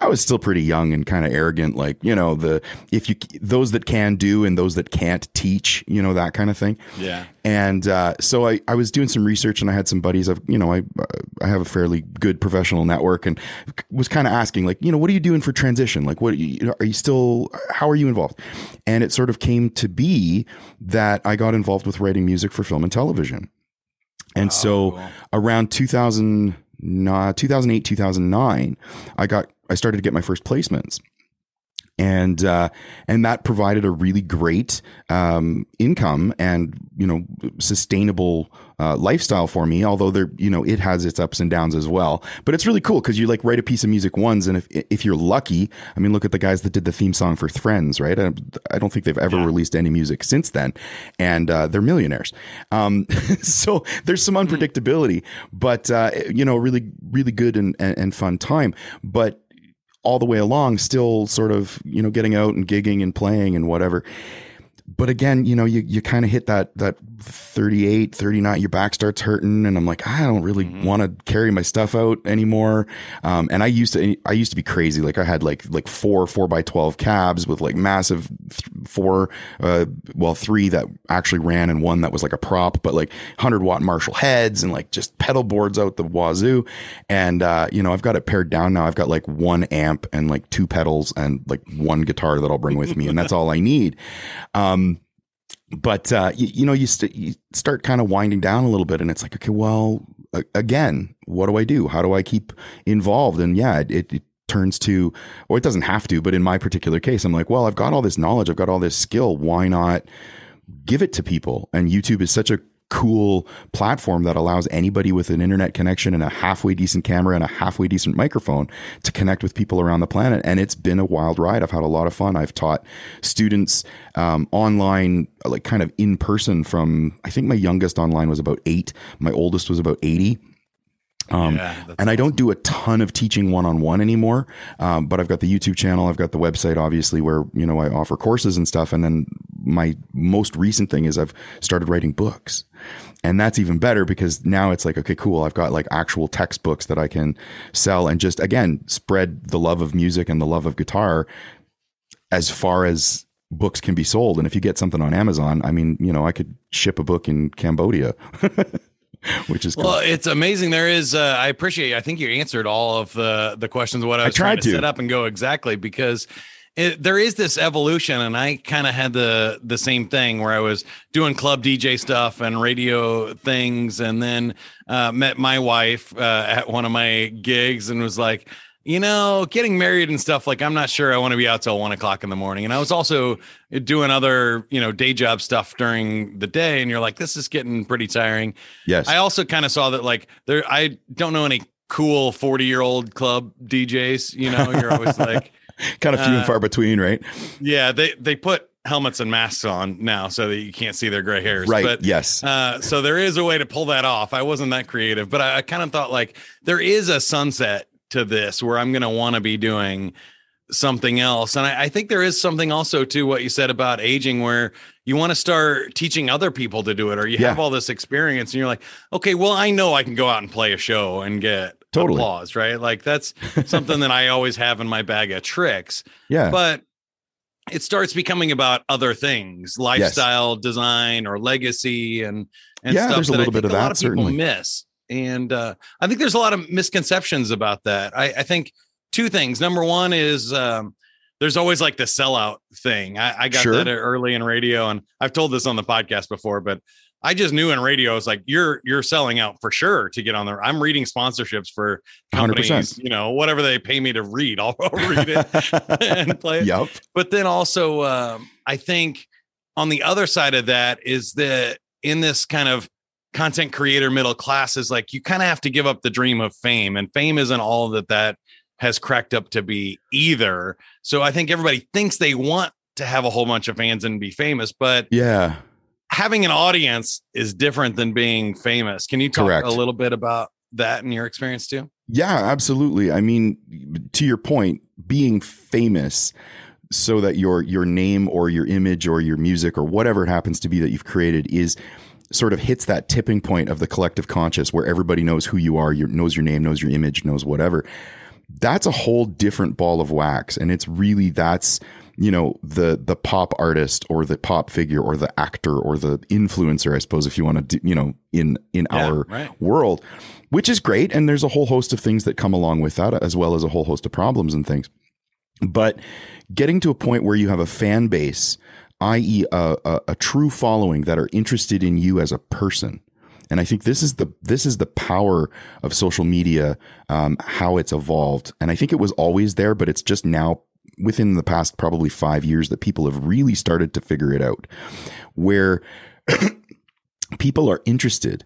i 0.00 0.06
was 0.06 0.20
still 0.20 0.38
pretty 0.38 0.62
young 0.62 0.92
and 0.92 1.06
kind 1.06 1.24
of 1.24 1.32
arrogant 1.32 1.74
like 1.76 1.96
you 2.02 2.14
know 2.14 2.34
the 2.34 2.60
if 2.92 3.08
you 3.08 3.14
those 3.40 3.70
that 3.72 3.86
can 3.86 4.16
do 4.16 4.44
and 4.44 4.58
those 4.58 4.74
that 4.74 4.90
can't 4.90 5.32
teach 5.32 5.82
you 5.86 6.02
know 6.02 6.12
that 6.12 6.34
kind 6.34 6.50
of 6.50 6.58
thing 6.58 6.76
Yeah. 6.98 7.24
And 7.46 7.86
uh, 7.86 8.14
so 8.18 8.48
I, 8.48 8.60
I 8.66 8.74
was 8.74 8.90
doing 8.90 9.06
some 9.06 9.24
research 9.24 9.60
and 9.60 9.70
I 9.70 9.72
had 9.72 9.86
some 9.86 10.00
buddies 10.00 10.26
of, 10.26 10.40
you 10.48 10.58
know, 10.58 10.72
I, 10.72 10.82
I 11.40 11.46
have 11.46 11.60
a 11.60 11.64
fairly 11.64 12.00
good 12.18 12.40
professional 12.40 12.84
network 12.84 13.24
and 13.24 13.38
was 13.88 14.08
kind 14.08 14.26
of 14.26 14.32
asking 14.32 14.66
like, 14.66 14.78
you 14.80 14.90
know, 14.90 14.98
what 14.98 15.08
are 15.10 15.12
you 15.12 15.20
doing 15.20 15.40
for 15.40 15.52
transition? 15.52 16.02
Like, 16.02 16.20
what 16.20 16.36
you- 16.36 16.74
are 16.80 16.84
you 16.84 16.92
still, 16.92 17.48
how 17.70 17.88
are 17.88 17.94
you 17.94 18.08
involved? 18.08 18.40
And 18.84 19.04
it 19.04 19.12
sort 19.12 19.30
of 19.30 19.38
came 19.38 19.70
to 19.70 19.88
be 19.88 20.44
that 20.80 21.20
I 21.24 21.36
got 21.36 21.54
involved 21.54 21.86
with 21.86 22.00
writing 22.00 22.26
music 22.26 22.50
for 22.50 22.64
film 22.64 22.82
and 22.82 22.90
television. 22.90 23.48
And 24.34 24.52
so 24.52 24.90
cool. 24.90 25.08
around 25.32 25.70
2000, 25.70 26.56
2008, 26.80 27.84
2009, 27.84 28.76
I 29.18 29.26
got, 29.28 29.46
I 29.70 29.76
started 29.76 29.98
to 29.98 30.02
get 30.02 30.12
my 30.12 30.20
first 30.20 30.42
placements. 30.42 31.00
And 31.98 32.44
uh, 32.44 32.68
and 33.08 33.24
that 33.24 33.44
provided 33.44 33.84
a 33.84 33.90
really 33.90 34.22
great 34.22 34.82
um, 35.08 35.66
income 35.78 36.34
and 36.38 36.78
you 36.96 37.06
know 37.06 37.24
sustainable 37.58 38.50
uh, 38.78 38.96
lifestyle 38.96 39.46
for 39.46 39.66
me. 39.66 39.84
Although 39.84 40.10
there, 40.10 40.30
you 40.36 40.50
know, 40.50 40.62
it 40.62 40.78
has 40.80 41.04
its 41.04 41.18
ups 41.18 41.40
and 41.40 41.50
downs 41.50 41.74
as 41.74 41.88
well. 41.88 42.22
But 42.44 42.54
it's 42.54 42.66
really 42.66 42.80
cool 42.80 43.00
because 43.00 43.18
you 43.18 43.26
like 43.26 43.42
write 43.44 43.58
a 43.58 43.62
piece 43.62 43.84
of 43.84 43.90
music 43.90 44.16
once, 44.16 44.46
and 44.46 44.58
if 44.58 44.66
if 44.70 45.04
you're 45.04 45.16
lucky, 45.16 45.70
I 45.96 46.00
mean, 46.00 46.12
look 46.12 46.24
at 46.24 46.32
the 46.32 46.38
guys 46.38 46.62
that 46.62 46.72
did 46.72 46.84
the 46.84 46.92
theme 46.92 47.14
song 47.14 47.36
for 47.36 47.48
Friends, 47.48 48.00
right? 48.00 48.18
I, 48.18 48.32
I 48.70 48.78
don't 48.78 48.92
think 48.92 49.04
they've 49.04 49.16
ever 49.16 49.38
released 49.38 49.74
any 49.74 49.88
music 49.88 50.22
since 50.24 50.50
then, 50.50 50.74
and 51.18 51.50
uh, 51.50 51.66
they're 51.68 51.82
millionaires. 51.82 52.32
Um, 52.70 53.06
so 53.42 53.84
there's 54.04 54.22
some 54.22 54.34
unpredictability, 54.34 55.22
but 55.52 55.90
uh, 55.90 56.10
you 56.28 56.44
know, 56.44 56.56
really 56.56 56.90
really 57.10 57.32
good 57.32 57.56
and, 57.56 57.74
and, 57.78 57.96
and 57.96 58.14
fun 58.14 58.36
time. 58.36 58.74
But 59.02 59.45
all 60.06 60.20
the 60.20 60.24
way 60.24 60.38
along, 60.38 60.78
still 60.78 61.26
sort 61.26 61.50
of 61.50 61.80
you 61.84 62.00
know 62.00 62.10
getting 62.10 62.34
out 62.34 62.54
and 62.54 62.66
gigging 62.66 63.02
and 63.02 63.14
playing 63.14 63.56
and 63.56 63.66
whatever 63.66 64.04
but 64.88 65.08
again, 65.08 65.44
you 65.44 65.56
know, 65.56 65.64
you, 65.64 65.82
you 65.84 66.00
kind 66.00 66.24
of 66.24 66.30
hit 66.30 66.46
that, 66.46 66.76
that 66.76 66.96
38, 67.20 68.14
39, 68.14 68.60
your 68.60 68.68
back 68.68 68.94
starts 68.94 69.20
hurting. 69.20 69.66
And 69.66 69.76
I'm 69.76 69.84
like, 69.84 70.06
I 70.06 70.22
don't 70.22 70.42
really 70.42 70.64
want 70.64 71.02
to 71.02 71.24
carry 71.24 71.50
my 71.50 71.62
stuff 71.62 71.94
out 71.94 72.18
anymore. 72.24 72.86
Um, 73.24 73.48
and 73.50 73.62
I 73.62 73.66
used 73.66 73.94
to, 73.94 74.16
I 74.26 74.32
used 74.32 74.52
to 74.52 74.56
be 74.56 74.62
crazy. 74.62 75.02
Like 75.02 75.18
I 75.18 75.24
had 75.24 75.42
like, 75.42 75.64
like 75.70 75.88
four, 75.88 76.26
four 76.26 76.46
by 76.46 76.62
12 76.62 76.98
cabs 76.98 77.46
with 77.46 77.60
like 77.60 77.74
massive 77.74 78.28
th- 78.50 78.88
four, 78.88 79.28
uh, 79.60 79.86
well, 80.14 80.34
three 80.34 80.68
that 80.68 80.86
actually 81.08 81.40
ran 81.40 81.68
and 81.68 81.82
one 81.82 82.02
that 82.02 82.12
was 82.12 82.22
like 82.22 82.32
a 82.32 82.38
prop, 82.38 82.82
but 82.82 82.94
like 82.94 83.10
100 83.38 83.62
watt 83.62 83.82
Marshall 83.82 84.14
heads 84.14 84.62
and 84.62 84.72
like 84.72 84.92
just 84.92 85.18
pedal 85.18 85.42
boards 85.42 85.78
out 85.78 85.96
the 85.96 86.04
wazoo. 86.04 86.64
And, 87.08 87.42
uh, 87.42 87.68
you 87.72 87.82
know, 87.82 87.92
I've 87.92 88.02
got 88.02 88.14
it 88.14 88.26
pared 88.26 88.50
down 88.50 88.74
now. 88.74 88.86
I've 88.86 88.94
got 88.94 89.08
like 89.08 89.26
one 89.26 89.64
amp 89.64 90.06
and 90.12 90.30
like 90.30 90.48
two 90.50 90.66
pedals 90.66 91.12
and 91.16 91.40
like 91.48 91.62
one 91.76 92.02
guitar 92.02 92.40
that 92.40 92.50
I'll 92.50 92.58
bring 92.58 92.76
with 92.76 92.96
me. 92.96 93.08
And 93.08 93.18
that's 93.18 93.32
all 93.32 93.50
I 93.50 93.58
need. 93.58 93.96
Um, 94.54 94.75
but 95.78 96.12
uh, 96.12 96.32
you, 96.36 96.46
you 96.46 96.66
know, 96.66 96.72
you, 96.72 96.86
st- 96.86 97.14
you 97.14 97.34
start 97.52 97.82
kind 97.82 98.00
of 98.00 98.08
winding 98.08 98.40
down 98.40 98.64
a 98.64 98.68
little 98.68 98.84
bit, 98.84 99.00
and 99.00 99.10
it's 99.10 99.22
like, 99.22 99.34
okay, 99.34 99.50
well, 99.50 100.06
a- 100.32 100.44
again, 100.54 101.14
what 101.26 101.46
do 101.46 101.56
I 101.56 101.64
do? 101.64 101.88
How 101.88 102.02
do 102.02 102.14
I 102.14 102.22
keep 102.22 102.52
involved? 102.84 103.40
And 103.40 103.56
yeah, 103.56 103.80
it, 103.80 104.12
it 104.12 104.22
turns 104.48 104.78
to, 104.80 105.12
or 105.48 105.58
it 105.58 105.64
doesn't 105.64 105.82
have 105.82 106.06
to, 106.08 106.22
but 106.22 106.34
in 106.34 106.42
my 106.42 106.56
particular 106.58 107.00
case, 107.00 107.24
I'm 107.24 107.32
like, 107.32 107.50
well, 107.50 107.66
I've 107.66 107.74
got 107.74 107.92
all 107.92 108.02
this 108.02 108.18
knowledge, 108.18 108.48
I've 108.48 108.56
got 108.56 108.68
all 108.68 108.78
this 108.78 108.96
skill. 108.96 109.36
Why 109.36 109.68
not 109.68 110.04
give 110.84 111.02
it 111.02 111.12
to 111.14 111.22
people? 111.22 111.68
And 111.72 111.90
YouTube 111.90 112.20
is 112.20 112.30
such 112.30 112.50
a 112.50 112.60
cool 112.88 113.46
platform 113.72 114.22
that 114.22 114.36
allows 114.36 114.68
anybody 114.70 115.10
with 115.10 115.28
an 115.30 115.40
internet 115.40 115.74
connection 115.74 116.14
and 116.14 116.22
a 116.22 116.28
halfway 116.28 116.74
decent 116.74 117.04
camera 117.04 117.34
and 117.34 117.42
a 117.42 117.48
halfway 117.48 117.88
decent 117.88 118.16
microphone 118.16 118.68
to 119.02 119.10
connect 119.10 119.42
with 119.42 119.54
people 119.54 119.80
around 119.80 120.00
the 120.00 120.06
planet. 120.06 120.40
And 120.44 120.60
it's 120.60 120.74
been 120.74 120.98
a 120.98 121.04
wild 121.04 121.38
ride. 121.38 121.62
I've 121.62 121.72
had 121.72 121.82
a 121.82 121.88
lot 121.88 122.06
of 122.06 122.14
fun. 122.14 122.36
I've 122.36 122.54
taught 122.54 122.84
students 123.22 123.82
um, 124.14 124.48
online, 124.52 125.26
like 125.44 125.64
kind 125.64 125.82
of 125.82 125.92
in 125.98 126.16
person 126.16 126.62
from, 126.62 127.18
I 127.24 127.30
think 127.30 127.48
my 127.48 127.56
youngest 127.56 127.98
online 127.98 128.28
was 128.28 128.38
about 128.38 128.60
eight. 128.66 128.92
My 129.18 129.32
oldest 129.32 129.68
was 129.68 129.78
about 129.78 129.98
80. 130.02 130.38
Um, 131.28 131.56
Yeah, 131.56 131.74
and 131.98 132.08
I 132.08 132.14
don't 132.14 132.36
do 132.36 132.50
a 132.50 132.54
ton 132.56 133.00
of 133.00 133.12
teaching 133.12 133.50
one 133.50 133.66
on 133.66 133.80
one 133.80 134.00
anymore. 134.00 134.46
Um, 134.78 135.06
but 135.06 135.18
I've 135.18 135.28
got 135.28 135.40
the 135.40 135.52
YouTube 135.52 135.76
channel. 135.76 136.06
I've 136.06 136.16
got 136.16 136.30
the 136.30 136.38
website, 136.38 136.76
obviously, 136.76 137.20
where, 137.20 137.44
you 137.52 137.66
know, 137.66 137.80
I 137.80 137.88
offer 137.88 138.16
courses 138.16 138.56
and 138.56 138.68
stuff. 138.68 138.92
And 138.92 139.02
then 139.02 139.26
my 139.66 139.96
most 140.14 140.56
recent 140.56 140.90
thing 140.90 141.04
is 141.04 141.18
I've 141.18 141.34
started 141.60 141.88
writing 141.88 142.12
books. 142.12 142.64
And 143.24 143.40
that's 143.40 143.58
even 143.58 143.78
better 143.78 144.04
because 144.04 144.44
now 144.44 144.70
it's 144.70 144.84
like, 144.84 144.96
okay, 144.96 145.16
cool. 145.16 145.42
I've 145.42 145.54
got 145.54 145.72
like 145.72 145.88
actual 145.90 146.28
textbooks 146.28 146.86
that 146.86 146.98
I 146.98 147.08
can 147.08 147.36
sell 147.72 148.06
and 148.06 148.20
just, 148.20 148.38
again, 148.38 148.86
spread 148.86 149.48
the 149.48 149.58
love 149.58 149.82
of 149.82 149.94
music 149.94 150.28
and 150.28 150.40
the 150.40 150.46
love 150.46 150.64
of 150.64 150.76
guitar 150.76 151.26
as 152.30 152.50
far 152.50 152.84
as 152.84 153.26
books 153.50 153.80
can 153.80 153.94
be 153.94 154.04
sold. 154.04 154.38
And 154.38 154.46
if 154.46 154.54
you 154.54 154.60
get 154.60 154.78
something 154.78 155.02
on 155.02 155.12
Amazon, 155.12 155.60
I 155.64 155.72
mean, 155.72 155.96
you 155.98 156.12
know, 156.12 156.26
I 156.26 156.32
could 156.32 156.54
ship 156.70 156.98
a 156.98 157.04
book 157.04 157.28
in 157.28 157.50
Cambodia, 157.50 158.14
which 159.48 159.64
is 159.64 159.74
cool. 159.74 159.84
Well, 159.84 159.98
it's 159.98 160.26
amazing. 160.26 160.70
There 160.70 160.88
is. 160.88 161.14
Uh, 161.14 161.36
I 161.38 161.48
appreciate. 161.48 161.94
I 161.94 162.00
think 162.00 162.20
you 162.20 162.28
answered 162.28 162.66
all 162.66 162.98
of 162.98 163.12
the 163.12 163.56
the 163.58 163.68
questions. 163.68 164.04
What 164.04 164.20
I 164.20 164.26
was 164.26 164.34
trying 164.34 164.56
tried 164.56 164.62
to 164.62 164.70
to. 164.70 164.76
set 164.76 164.84
up 164.84 164.98
and 164.98 165.08
go 165.08 165.24
exactly 165.24 165.76
because 165.76 166.26
it, 166.76 167.02
there 167.02 167.18
is 167.18 167.34
this 167.34 167.56
evolution, 167.56 168.20
and 168.20 168.36
I 168.36 168.56
kind 168.56 168.86
of 168.86 168.94
had 168.94 169.14
the 169.14 169.58
the 169.64 169.78
same 169.78 170.08
thing 170.08 170.40
where 170.40 170.52
I 170.52 170.58
was 170.58 170.84
doing 171.12 171.34
club 171.34 171.64
DJ 171.64 171.98
stuff 171.98 172.40
and 172.40 172.60
radio 172.60 173.32
things, 173.34 173.98
and 173.98 174.22
then 174.22 174.54
uh, 174.86 175.10
met 175.10 175.38
my 175.38 175.58
wife 175.58 176.16
uh, 176.16 176.44
at 176.46 176.68
one 176.68 176.84
of 176.84 176.92
my 176.92 177.28
gigs 177.28 177.90
and 177.90 178.02
was 178.02 178.18
like. 178.18 178.48
You 178.88 179.00
know, 179.00 179.48
getting 179.50 179.78
married 179.78 180.10
and 180.10 180.20
stuff 180.20 180.46
like 180.46 180.62
I'm 180.62 180.72
not 180.72 180.88
sure 180.88 181.12
I 181.12 181.16
want 181.16 181.32
to 181.32 181.36
be 181.36 181.48
out 181.48 181.62
till 181.62 181.76
one 181.76 181.90
o'clock 181.90 182.22
in 182.22 182.30
the 182.30 182.36
morning. 182.36 182.64
And 182.64 182.72
I 182.72 182.78
was 182.78 182.92
also 182.92 183.36
doing 183.82 184.12
other, 184.12 184.64
you 184.70 184.80
know, 184.80 184.92
day 184.92 185.12
job 185.12 185.40
stuff 185.40 185.76
during 185.76 186.38
the 186.38 186.46
day. 186.46 186.82
And 186.82 186.88
you're 186.88 187.00
like, 187.00 187.16
this 187.16 187.36
is 187.36 187.48
getting 187.48 187.84
pretty 187.84 188.06
tiring. 188.06 188.54
yes. 188.86 189.08
I 189.08 189.16
also 189.16 189.44
kind 189.44 189.64
of 189.64 189.72
saw 189.72 189.90
that 189.90 190.04
like 190.04 190.28
there 190.46 190.62
I 190.68 190.98
don't 191.12 191.32
know 191.32 191.44
any 191.44 191.62
cool 191.88 192.30
40 192.30 192.64
year 192.64 192.80
old 192.80 193.14
club 193.16 193.52
DJs, 193.64 194.34
you 194.34 194.52
know, 194.52 194.70
you're 194.70 194.92
always 194.92 195.18
like, 195.18 195.52
kind 196.00 196.14
of 196.14 196.20
few 196.22 196.32
and 196.32 196.42
uh, 196.42 196.46
far 196.46 196.60
between, 196.60 197.00
right? 197.00 197.22
yeah, 197.60 197.92
they 197.92 198.14
they 198.18 198.36
put 198.36 198.68
helmets 198.84 199.18
and 199.18 199.30
masks 199.30 199.64
on 199.64 199.96
now 200.02 200.28
so 200.28 200.48
that 200.48 200.56
you 200.58 200.72
can't 200.72 200.94
see 200.94 201.08
their 201.08 201.22
gray 201.22 201.42
hairs. 201.42 201.68
Right. 201.68 201.84
But 201.84 202.04
yes. 202.04 202.44
uh, 202.44 202.80
so 202.80 203.02
there 203.02 203.18
is 203.18 203.36
a 203.36 203.42
way 203.42 203.58
to 203.58 203.66
pull 203.66 203.86
that 203.86 204.04
off. 204.04 204.32
I 204.32 204.42
wasn't 204.42 204.70
that 204.70 204.86
creative, 204.86 205.28
but 205.28 205.40
I, 205.40 205.56
I 205.56 205.62
kind 205.62 205.82
of 205.82 205.90
thought 205.90 206.12
like 206.12 206.36
there 206.62 206.78
is 206.80 207.08
a 207.08 207.20
sunset 207.20 207.88
to 208.10 208.24
this 208.24 208.62
where 208.62 208.78
I'm 208.78 208.92
going 208.92 209.02
to 209.02 209.08
want 209.08 209.34
to 209.34 209.40
be 209.40 209.56
doing 209.56 210.12
something 210.70 211.20
else. 211.20 211.56
And 211.56 211.66
I, 211.66 211.82
I 211.84 211.88
think 211.88 212.08
there 212.08 212.22
is 212.22 212.40
something 212.40 212.70
also 212.72 213.04
to 213.06 213.26
what 213.26 213.42
you 213.42 213.48
said 213.48 213.70
about 213.70 214.00
aging 214.00 214.40
where 214.40 214.72
you 215.04 215.16
want 215.16 215.30
to 215.30 215.36
start 215.36 215.94
teaching 215.94 216.28
other 216.30 216.50
people 216.50 216.82
to 216.84 216.94
do 216.94 217.10
it 217.10 217.18
or 217.18 217.26
you 217.26 217.38
Yeah. 217.38 217.48
have 217.50 217.58
all 217.58 217.70
this 217.70 217.88
experience 217.88 218.50
and 218.52 218.58
you're 218.58 218.66
like, 218.66 218.82
okay, 219.12 219.34
well, 219.34 219.52
I 219.52 219.70
know 219.70 219.94
I 219.94 220.02
can 220.02 220.14
go 220.14 220.28
out 220.28 220.42
and 220.42 220.50
play 220.50 220.72
a 220.72 220.76
show 220.76 221.22
and 221.22 221.40
get 221.40 221.76
Totally. 221.96 222.18
applause, 222.20 222.54
right? 222.56 222.80
Like 222.80 223.02
that's 223.02 223.34
something 223.66 224.00
that 224.00 224.10
I 224.10 224.28
always 224.28 224.56
have 224.56 224.80
in 224.80 224.88
my 224.88 225.02
bag 225.02 225.30
of 225.32 225.42
tricks 225.42 226.04
yeah. 226.28 226.50
but 226.50 226.82
it 227.72 227.82
starts 227.82 228.12
becoming 228.12 228.52
about 228.52 228.82
other 228.88 229.12
things 229.14 229.76
lifestyle 229.78 230.54
design 230.56 231.26
or 231.26 231.38
legacy 231.38 232.22
and 232.22 232.46
and 232.84 232.94
Yeah, 232.94 233.06
stuff 233.06 233.14
there's 233.16 233.28
a 233.28 233.32
that 233.32 233.38
little 233.38 233.52
bit 233.52 233.64
of 233.64 233.70
a 233.72 233.74
lot 233.74 233.88
that, 233.88 233.92
of 233.92 233.96
people 234.10 234.24
certainly. 234.24 234.36
miss 234.36 234.84
and 235.10 235.52
uh, 235.52 235.74
i 236.00 236.06
think 236.06 236.18
there's 236.20 236.34
a 236.34 236.38
lot 236.38 236.52
of 236.52 236.70
misconceptions 236.70 237.50
about 237.50 237.82
that 237.84 238.16
i, 238.16 238.26
I 238.26 238.42
think 238.44 238.72
two 239.12 239.28
things 239.28 239.60
number 239.60 239.82
one 239.84 240.12
is 240.12 240.52
um, 240.52 240.94
there's 241.40 241.56
always 241.56 241.80
like 241.80 241.96
the 241.96 242.04
sellout 242.04 242.58
thing 242.76 243.18
i, 243.18 243.44
I 243.44 243.48
got 243.48 243.62
Sure. 243.62 243.74
that 243.82 243.88
early 243.88 244.34
in 244.34 244.42
radio 244.44 244.88
and 244.90 245.02
i've 245.20 245.32
told 245.32 245.50
this 245.52 245.66
on 245.66 245.74
the 245.76 245.82
podcast 245.84 246.28
before 246.28 246.60
but 246.60 246.80
I 247.22 247.34
just 247.34 247.52
knew 247.52 247.70
in 247.70 247.80
radio, 247.80 248.16
it's 248.16 248.26
like 248.26 248.42
you're 248.46 248.80
you're 248.84 249.02
selling 249.02 249.38
out 249.38 249.56
for 249.60 249.70
sure 249.70 250.08
to 250.10 250.22
get 250.22 250.34
on 250.34 250.46
there. 250.46 250.62
I'm 250.62 250.80
reading 250.82 251.04
sponsorships 251.04 251.70
for 251.74 252.02
100%. 252.32 252.38
companies, 252.38 252.98
you 252.98 253.10
know, 253.10 253.30
whatever 253.30 253.62
they 253.62 253.78
pay 253.78 253.98
me 254.00 254.12
to 254.12 254.22
read, 254.22 254.60
I'll, 254.60 254.76
I'll 254.80 254.90
read 254.90 255.28
it 255.28 255.46
and 256.02 256.38
play 256.38 256.60
it. 256.60 256.66
yep. 256.66 256.88
But 257.14 257.30
then 257.30 257.46
also, 257.46 258.02
um, 258.02 258.48
I 258.66 258.76
think 258.76 259.26
on 259.76 259.88
the 259.88 260.02
other 260.02 260.26
side 260.26 260.54
of 260.54 260.66
that 260.66 261.00
is 261.04 261.32
that 261.32 261.78
in 262.02 262.20
this 262.20 262.44
kind 262.44 262.68
of 262.68 262.88
content 263.34 263.72
creator 263.72 264.10
middle 264.10 264.34
class 264.34 264.76
is 264.76 264.90
like 264.90 265.12
you 265.12 265.20
kind 265.20 265.42
of 265.42 265.48
have 265.48 265.60
to 265.60 265.70
give 265.70 265.86
up 265.86 266.02
the 266.02 266.10
dream 266.10 266.40
of 266.40 266.54
fame, 266.56 266.96
and 266.96 267.12
fame 267.12 267.38
isn't 267.38 267.60
all 267.60 267.88
that 267.90 268.08
that 268.08 268.36
has 268.78 268.98
cracked 268.98 269.32
up 269.34 269.48
to 269.50 269.62
be 269.62 269.98
either. 270.12 270.76
So 271.02 271.22
I 271.22 271.30
think 271.30 271.50
everybody 271.50 271.88
thinks 271.92 272.18
they 272.18 272.34
want 272.34 272.72
to 272.96 273.04
have 273.06 273.24
a 273.24 273.30
whole 273.30 273.46
bunch 273.46 273.68
of 273.68 273.76
fans 273.76 274.04
and 274.04 274.20
be 274.20 274.30
famous, 274.30 274.72
but 274.72 275.06
Yeah. 275.10 275.56
Having 276.16 276.46
an 276.46 276.50
audience 276.50 277.20
is 277.34 277.52
different 277.52 277.94
than 277.94 278.14
being 278.14 278.54
famous. 278.54 279.06
Can 279.06 279.20
you 279.20 279.28
talk 279.28 279.44
Correct. 279.44 279.66
a 279.66 279.70
little 279.70 279.92
bit 279.92 280.14
about 280.14 280.48
that 280.72 281.04
in 281.04 281.12
your 281.12 281.26
experience 281.26 281.66
too? 281.66 281.90
Yeah, 282.08 282.34
absolutely. 282.34 283.12
I 283.12 283.20
mean, 283.20 283.58
to 284.12 284.24
your 284.24 284.38
point, 284.38 284.80
being 285.06 285.42
famous 285.42 286.32
so 286.90 287.20
that 287.20 287.36
your 287.36 287.60
your 287.60 287.84
name 287.84 288.30
or 288.30 288.48
your 288.48 288.64
image 288.66 289.06
or 289.06 289.20
your 289.20 289.36
music 289.36 289.76
or 289.76 289.84
whatever 289.84 290.24
it 290.24 290.28
happens 290.28 290.58
to 290.60 290.70
be 290.70 290.80
that 290.80 290.88
you've 290.88 291.04
created 291.04 291.52
is 291.52 291.76
sort 292.32 292.54
of 292.54 292.60
hits 292.60 292.86
that 292.86 293.10
tipping 293.10 293.42
point 293.42 293.68
of 293.68 293.78
the 293.78 293.86
collective 293.86 294.26
conscious 294.26 294.72
where 294.72 294.86
everybody 294.86 295.22
knows 295.22 295.44
who 295.44 295.58
you 295.58 295.76
are, 295.76 295.92
your, 295.92 296.08
knows 296.08 296.34
your 296.34 296.44
name, 296.44 296.62
knows 296.62 296.80
your 296.80 296.90
image, 296.90 297.26
knows 297.26 297.44
whatever. 297.44 297.84
That's 298.60 298.86
a 298.86 298.90
whole 298.90 299.26
different 299.26 299.76
ball 299.76 300.00
of 300.00 300.10
wax, 300.10 300.56
and 300.56 300.72
it's 300.72 300.88
really 300.88 301.28
that's 301.28 301.78
you 302.16 302.30
know 302.30 302.58
the 302.62 302.98
the 303.02 303.16
pop 303.16 303.52
artist 303.58 304.04
or 304.08 304.24
the 304.24 304.38
pop 304.38 304.70
figure 304.70 305.00
or 305.00 305.16
the 305.16 305.32
actor 305.38 305.76
or 305.78 305.98
the 305.98 306.18
influencer, 306.30 306.94
I 306.94 306.98
suppose, 306.98 307.26
if 307.26 307.36
you 307.36 307.44
want 307.44 307.68
to, 307.68 307.80
you 307.82 307.94
know, 307.94 308.14
in 308.32 308.58
in 308.72 308.86
Yeah, 308.90 309.06
our 309.06 309.22
right. 309.28 309.60
world, 309.60 310.02
which 310.50 310.68
is 310.68 310.80
great. 310.80 311.14
And 311.14 311.28
there's 311.28 311.44
a 311.44 311.48
whole 311.48 311.66
host 311.66 311.92
of 311.92 312.00
things 312.00 312.24
that 312.24 312.36
come 312.36 312.52
along 312.54 312.80
with 312.80 312.96
that, 312.96 313.14
as 313.22 313.36
well 313.36 313.54
as 313.54 313.64
a 313.64 313.68
whole 313.68 313.84
host 313.84 314.06
of 314.06 314.12
problems 314.12 314.54
and 314.54 314.66
things. 314.66 314.88
But 315.60 315.98
getting 316.54 316.80
to 316.80 316.90
a 316.90 316.94
point 316.94 317.24
where 317.24 317.36
you 317.36 317.48
have 317.48 317.60
a 317.60 317.66
fan 317.66 318.08
base, 318.08 318.58
i.e., 319.00 319.44
a, 319.52 319.76
a, 319.84 320.00
a 320.08 320.14
true 320.14 320.50
following 320.50 321.02
that 321.02 321.18
are 321.18 321.28
interested 321.32 321.82
in 321.82 321.96
you 321.98 322.20
as 322.20 322.32
a 322.32 322.38
person. 322.38 323.00
And 323.48 323.60
I 323.60 323.64
think 323.64 323.84
this 323.84 324.02
is 324.02 324.14
the 324.14 324.32
this 324.42 324.66
is 324.66 324.78
the 324.78 324.86
power 324.86 325.48
of 325.82 325.94
social 325.94 326.24
media, 326.24 326.76
um, 327.08 327.36
how 327.40 327.76
it's 327.76 327.92
evolved. 327.92 328.52
And 328.60 328.70
I 328.70 328.74
think 328.74 328.92
it 328.92 328.96
was 328.96 329.12
always 329.12 329.54
there, 329.54 329.74
but 329.74 329.88
it's 329.88 330.02
just 330.02 330.26
now 330.26 330.62
within 330.98 331.34
the 331.34 331.42
past 331.42 331.76
probably 331.76 332.08
five 332.08 332.44
years 332.44 332.68
that 332.68 332.80
people 332.80 333.04
have 333.04 333.24
really 333.24 333.54
started 333.54 333.92
to 333.94 334.00
figure 334.00 334.32
it 334.32 334.42
out, 334.42 334.66
where 335.34 335.82
people 337.38 337.70
are 337.70 337.82
interested 337.84 338.44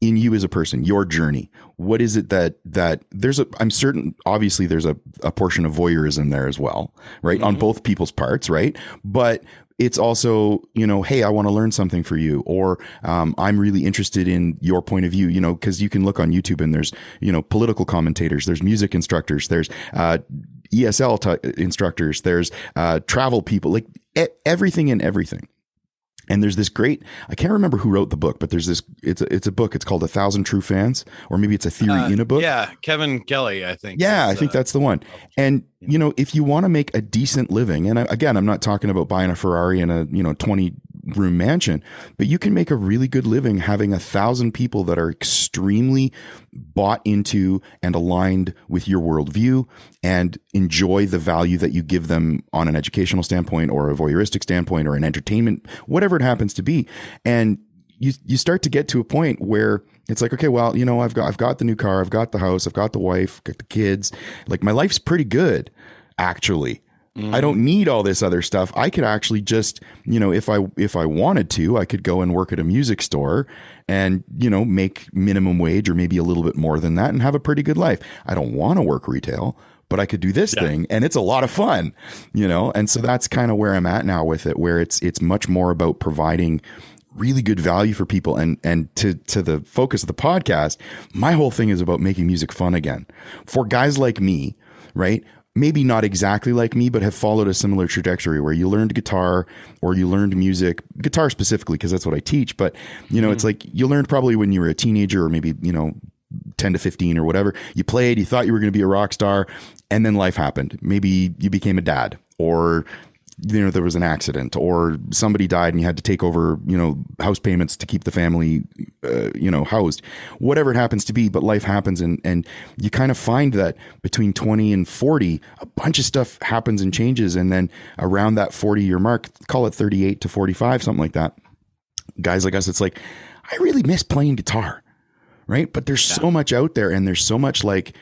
in 0.00 0.16
you 0.16 0.34
as 0.34 0.42
a 0.42 0.48
person, 0.48 0.84
your 0.84 1.04
journey. 1.04 1.50
What 1.76 2.00
is 2.00 2.16
it 2.16 2.30
that 2.30 2.56
that 2.64 3.02
there's 3.10 3.38
a 3.38 3.46
I'm 3.58 3.70
certain 3.70 4.14
obviously 4.24 4.66
there's 4.66 4.86
a, 4.86 4.96
a 5.22 5.30
portion 5.30 5.66
of 5.66 5.74
voyeurism 5.74 6.30
there 6.30 6.48
as 6.48 6.58
well, 6.58 6.94
right? 7.22 7.42
On 7.42 7.56
both 7.56 7.82
people's 7.82 8.10
parts, 8.10 8.48
right? 8.48 8.76
But 9.04 9.44
it's 9.80 9.98
also, 9.98 10.62
you 10.74 10.86
know, 10.86 11.00
hey, 11.00 11.22
I 11.22 11.30
want 11.30 11.48
to 11.48 11.52
learn 11.52 11.72
something 11.72 12.02
for 12.02 12.18
you, 12.18 12.42
or 12.44 12.78
um, 13.02 13.34
I'm 13.38 13.58
really 13.58 13.86
interested 13.86 14.28
in 14.28 14.58
your 14.60 14.82
point 14.82 15.06
of 15.06 15.10
view, 15.10 15.28
you 15.28 15.40
know, 15.40 15.54
because 15.54 15.80
you 15.80 15.88
can 15.88 16.04
look 16.04 16.20
on 16.20 16.32
YouTube 16.32 16.60
and 16.60 16.74
there's, 16.74 16.92
you 17.20 17.32
know, 17.32 17.40
political 17.40 17.86
commentators, 17.86 18.44
there's 18.44 18.62
music 18.62 18.94
instructors, 18.94 19.48
there's 19.48 19.70
uh, 19.94 20.18
ESL 20.72 21.18
t- 21.42 21.62
instructors, 21.62 22.22
there's 22.22 22.50
uh, 22.76 23.00
travel 23.06 23.42
people, 23.42 23.72
like 23.72 23.86
e- 24.16 24.26
everything 24.46 24.90
and 24.90 25.02
everything. 25.02 25.48
And 26.28 26.44
there's 26.44 26.54
this 26.54 26.68
great, 26.68 27.02
I 27.28 27.34
can't 27.34 27.52
remember 27.52 27.76
who 27.78 27.90
wrote 27.90 28.10
the 28.10 28.16
book, 28.16 28.38
but 28.38 28.50
there's 28.50 28.66
this, 28.66 28.82
it's 29.02 29.20
a, 29.20 29.34
it's 29.34 29.48
a 29.48 29.52
book. 29.52 29.74
It's 29.74 29.84
called 29.84 30.04
A 30.04 30.08
Thousand 30.08 30.44
True 30.44 30.60
Fans, 30.60 31.04
or 31.28 31.38
maybe 31.38 31.56
it's 31.56 31.66
a 31.66 31.72
theory 31.72 31.90
Uh, 32.02 32.08
in 32.08 32.20
a 32.20 32.24
book. 32.24 32.40
Yeah, 32.40 32.70
Kevin 32.82 33.18
Kelly, 33.24 33.66
I 33.66 33.74
think. 33.74 34.00
Yeah, 34.00 34.28
I 34.28 34.36
think 34.36 34.52
uh, 34.52 34.58
that's 34.58 34.70
the 34.70 34.78
one. 34.78 35.02
And 35.36 35.64
you 35.80 35.98
know, 35.98 36.12
if 36.16 36.32
you 36.32 36.44
want 36.44 36.64
to 36.64 36.68
make 36.68 36.94
a 36.96 37.00
decent 37.02 37.50
living, 37.50 37.88
and 37.90 37.98
I- 37.98 38.06
again, 38.10 38.36
I'm 38.36 38.46
not 38.46 38.62
talking 38.62 38.90
about 38.90 39.08
buying 39.08 39.30
a 39.30 39.34
Ferrari 39.34 39.80
and 39.80 39.90
a 39.90 40.06
you 40.08 40.22
know 40.22 40.32
20 40.34 40.72
room 41.04 41.36
mansion, 41.36 41.82
but 42.16 42.26
you 42.26 42.38
can 42.38 42.54
make 42.54 42.70
a 42.70 42.76
really 42.76 43.08
good 43.08 43.26
living 43.26 43.58
having 43.58 43.92
a 43.92 43.98
thousand 43.98 44.52
people 44.52 44.84
that 44.84 44.98
are 44.98 45.10
extremely 45.10 46.12
bought 46.52 47.00
into 47.04 47.60
and 47.82 47.94
aligned 47.94 48.54
with 48.68 48.88
your 48.88 49.00
worldview 49.00 49.66
and 50.02 50.38
enjoy 50.52 51.06
the 51.06 51.18
value 51.18 51.58
that 51.58 51.72
you 51.72 51.82
give 51.82 52.08
them 52.08 52.42
on 52.52 52.68
an 52.68 52.76
educational 52.76 53.22
standpoint 53.22 53.70
or 53.70 53.90
a 53.90 53.94
voyeuristic 53.94 54.42
standpoint 54.42 54.88
or 54.88 54.94
an 54.94 55.04
entertainment, 55.04 55.66
whatever 55.86 56.16
it 56.16 56.22
happens 56.22 56.54
to 56.54 56.62
be. 56.62 56.86
And 57.24 57.58
you 57.98 58.12
you 58.24 58.36
start 58.36 58.62
to 58.62 58.70
get 58.70 58.88
to 58.88 59.00
a 59.00 59.04
point 59.04 59.40
where 59.40 59.84
it's 60.08 60.22
like, 60.22 60.32
okay, 60.32 60.48
well, 60.48 60.76
you 60.76 60.84
know, 60.84 61.00
I've 61.00 61.14
got 61.14 61.28
I've 61.28 61.36
got 61.36 61.58
the 61.58 61.64
new 61.64 61.76
car, 61.76 62.00
I've 62.00 62.10
got 62.10 62.32
the 62.32 62.38
house, 62.38 62.66
I've 62.66 62.72
got 62.72 62.92
the 62.92 62.98
wife, 62.98 63.44
got 63.44 63.58
the 63.58 63.64
kids. 63.64 64.10
Like 64.48 64.62
my 64.62 64.72
life's 64.72 64.98
pretty 64.98 65.24
good, 65.24 65.70
actually. 66.18 66.80
I 67.16 67.40
don't 67.40 67.56
mm-hmm. 67.56 67.64
need 67.64 67.88
all 67.88 68.04
this 68.04 68.22
other 68.22 68.40
stuff. 68.40 68.72
I 68.76 68.88
could 68.88 69.02
actually 69.02 69.40
just, 69.40 69.82
you 70.04 70.20
know, 70.20 70.32
if 70.32 70.48
I 70.48 70.60
if 70.76 70.94
I 70.94 71.06
wanted 71.06 71.50
to, 71.50 71.76
I 71.76 71.84
could 71.84 72.04
go 72.04 72.22
and 72.22 72.32
work 72.32 72.52
at 72.52 72.60
a 72.60 72.64
music 72.64 73.02
store 73.02 73.48
and, 73.88 74.22
you 74.38 74.48
know, 74.48 74.64
make 74.64 75.12
minimum 75.12 75.58
wage 75.58 75.88
or 75.88 75.94
maybe 75.94 76.16
a 76.18 76.22
little 76.22 76.44
bit 76.44 76.56
more 76.56 76.78
than 76.78 76.94
that 76.94 77.10
and 77.10 77.20
have 77.20 77.34
a 77.34 77.40
pretty 77.40 77.64
good 77.64 77.76
life. 77.76 77.98
I 78.26 78.34
don't 78.34 78.54
want 78.54 78.78
to 78.78 78.82
work 78.82 79.08
retail, 79.08 79.58
but 79.88 79.98
I 79.98 80.06
could 80.06 80.20
do 80.20 80.32
this 80.32 80.54
thing 80.54 80.86
and 80.88 81.04
it's 81.04 81.16
a 81.16 81.20
lot 81.20 81.42
of 81.42 81.50
fun, 81.50 81.92
you 82.32 82.46
know? 82.46 82.70
And 82.76 82.88
so 82.88 83.00
that's 83.00 83.26
kind 83.26 83.50
of 83.50 83.56
where 83.56 83.74
I'm 83.74 83.86
at 83.86 84.06
now 84.06 84.24
with 84.24 84.46
it, 84.46 84.56
where 84.56 84.80
it's 84.80 85.02
it's 85.02 85.20
much 85.20 85.48
more 85.48 85.72
about 85.72 85.98
providing 85.98 86.60
really 87.16 87.42
good 87.42 87.58
value 87.58 87.92
for 87.92 88.06
people 88.06 88.36
and 88.36 88.56
and 88.62 88.94
to 88.94 89.14
to 89.14 89.42
the 89.42 89.60
focus 89.62 90.04
of 90.04 90.06
the 90.06 90.14
podcast 90.14 90.76
my 91.12 91.32
whole 91.32 91.50
thing 91.50 91.68
is 91.68 91.80
about 91.80 91.98
making 91.98 92.24
music 92.24 92.52
fun 92.52 92.72
again 92.72 93.04
for 93.46 93.64
guys 93.64 93.98
like 93.98 94.20
me 94.20 94.56
right 94.94 95.24
maybe 95.54 95.82
not 95.82 96.04
exactly 96.04 96.52
like 96.52 96.74
me 96.74 96.88
but 96.88 97.02
have 97.02 97.14
followed 97.14 97.48
a 97.48 97.54
similar 97.54 97.86
trajectory 97.86 98.40
where 98.40 98.52
you 98.52 98.68
learned 98.68 98.94
guitar 98.94 99.46
or 99.82 99.94
you 99.94 100.08
learned 100.08 100.36
music 100.36 100.82
guitar 101.00 101.28
specifically 101.28 101.74
because 101.74 101.90
that's 101.90 102.06
what 102.06 102.14
I 102.14 102.20
teach 102.20 102.56
but 102.56 102.74
you 103.08 103.20
know 103.20 103.30
it's 103.30 103.42
mm. 103.42 103.46
like 103.46 103.64
you 103.64 103.88
learned 103.88 104.08
probably 104.08 104.36
when 104.36 104.52
you 104.52 104.60
were 104.60 104.68
a 104.68 104.74
teenager 104.74 105.24
or 105.24 105.28
maybe 105.28 105.54
you 105.60 105.72
know 105.72 105.92
10 106.56 106.74
to 106.74 106.78
15 106.78 107.18
or 107.18 107.24
whatever. 107.24 107.54
You 107.74 107.84
played, 107.84 108.18
you 108.18 108.24
thought 108.24 108.46
you 108.46 108.52
were 108.52 108.58
going 108.58 108.72
to 108.72 108.76
be 108.76 108.82
a 108.82 108.86
rock 108.86 109.12
star, 109.12 109.46
and 109.90 110.04
then 110.06 110.14
life 110.14 110.36
happened. 110.36 110.78
Maybe 110.80 111.34
you 111.38 111.50
became 111.50 111.78
a 111.78 111.82
dad, 111.82 112.18
or 112.38 112.84
you 113.46 113.62
know 113.62 113.70
there 113.70 113.82
was 113.82 113.94
an 113.94 114.02
accident, 114.02 114.56
or 114.56 114.98
somebody 115.10 115.46
died 115.46 115.74
and 115.74 115.80
you 115.80 115.86
had 115.86 115.96
to 115.96 116.02
take 116.02 116.22
over, 116.22 116.58
you 116.66 116.76
know, 116.76 116.98
house 117.18 117.38
payments 117.38 117.76
to 117.76 117.86
keep 117.86 118.04
the 118.04 118.10
family, 118.10 118.62
uh, 119.04 119.30
you 119.34 119.50
know, 119.50 119.64
housed. 119.64 120.02
Whatever 120.38 120.70
it 120.72 120.76
happens 120.76 121.04
to 121.06 121.12
be, 121.12 121.28
but 121.28 121.42
life 121.42 121.64
happens, 121.64 122.00
and 122.00 122.20
and 122.24 122.46
you 122.76 122.90
kind 122.90 123.10
of 123.10 123.18
find 123.18 123.52
that 123.54 123.76
between 124.02 124.32
20 124.32 124.72
and 124.72 124.88
40, 124.88 125.40
a 125.60 125.66
bunch 125.66 125.98
of 125.98 126.04
stuff 126.04 126.38
happens 126.42 126.82
and 126.82 126.92
changes, 126.92 127.36
and 127.36 127.52
then 127.52 127.70
around 127.98 128.34
that 128.36 128.52
40 128.52 128.82
year 128.82 128.98
mark, 128.98 129.28
call 129.46 129.66
it 129.66 129.74
38 129.74 130.20
to 130.20 130.28
45, 130.28 130.82
something 130.82 131.00
like 131.00 131.12
that. 131.12 131.36
Guys 132.20 132.44
like 132.44 132.54
us, 132.54 132.68
it's 132.68 132.80
like 132.80 132.98
I 133.50 133.56
really 133.56 133.82
miss 133.82 134.02
playing 134.02 134.36
guitar 134.36 134.82
right? 135.46 135.72
But 135.72 135.86
there's 135.86 136.04
so 136.04 136.30
much 136.30 136.52
out 136.52 136.76
there, 136.76 136.90
and 136.90 137.08
there's 137.08 137.24
so 137.24 137.36
much 137.36 137.64
like 137.64 137.96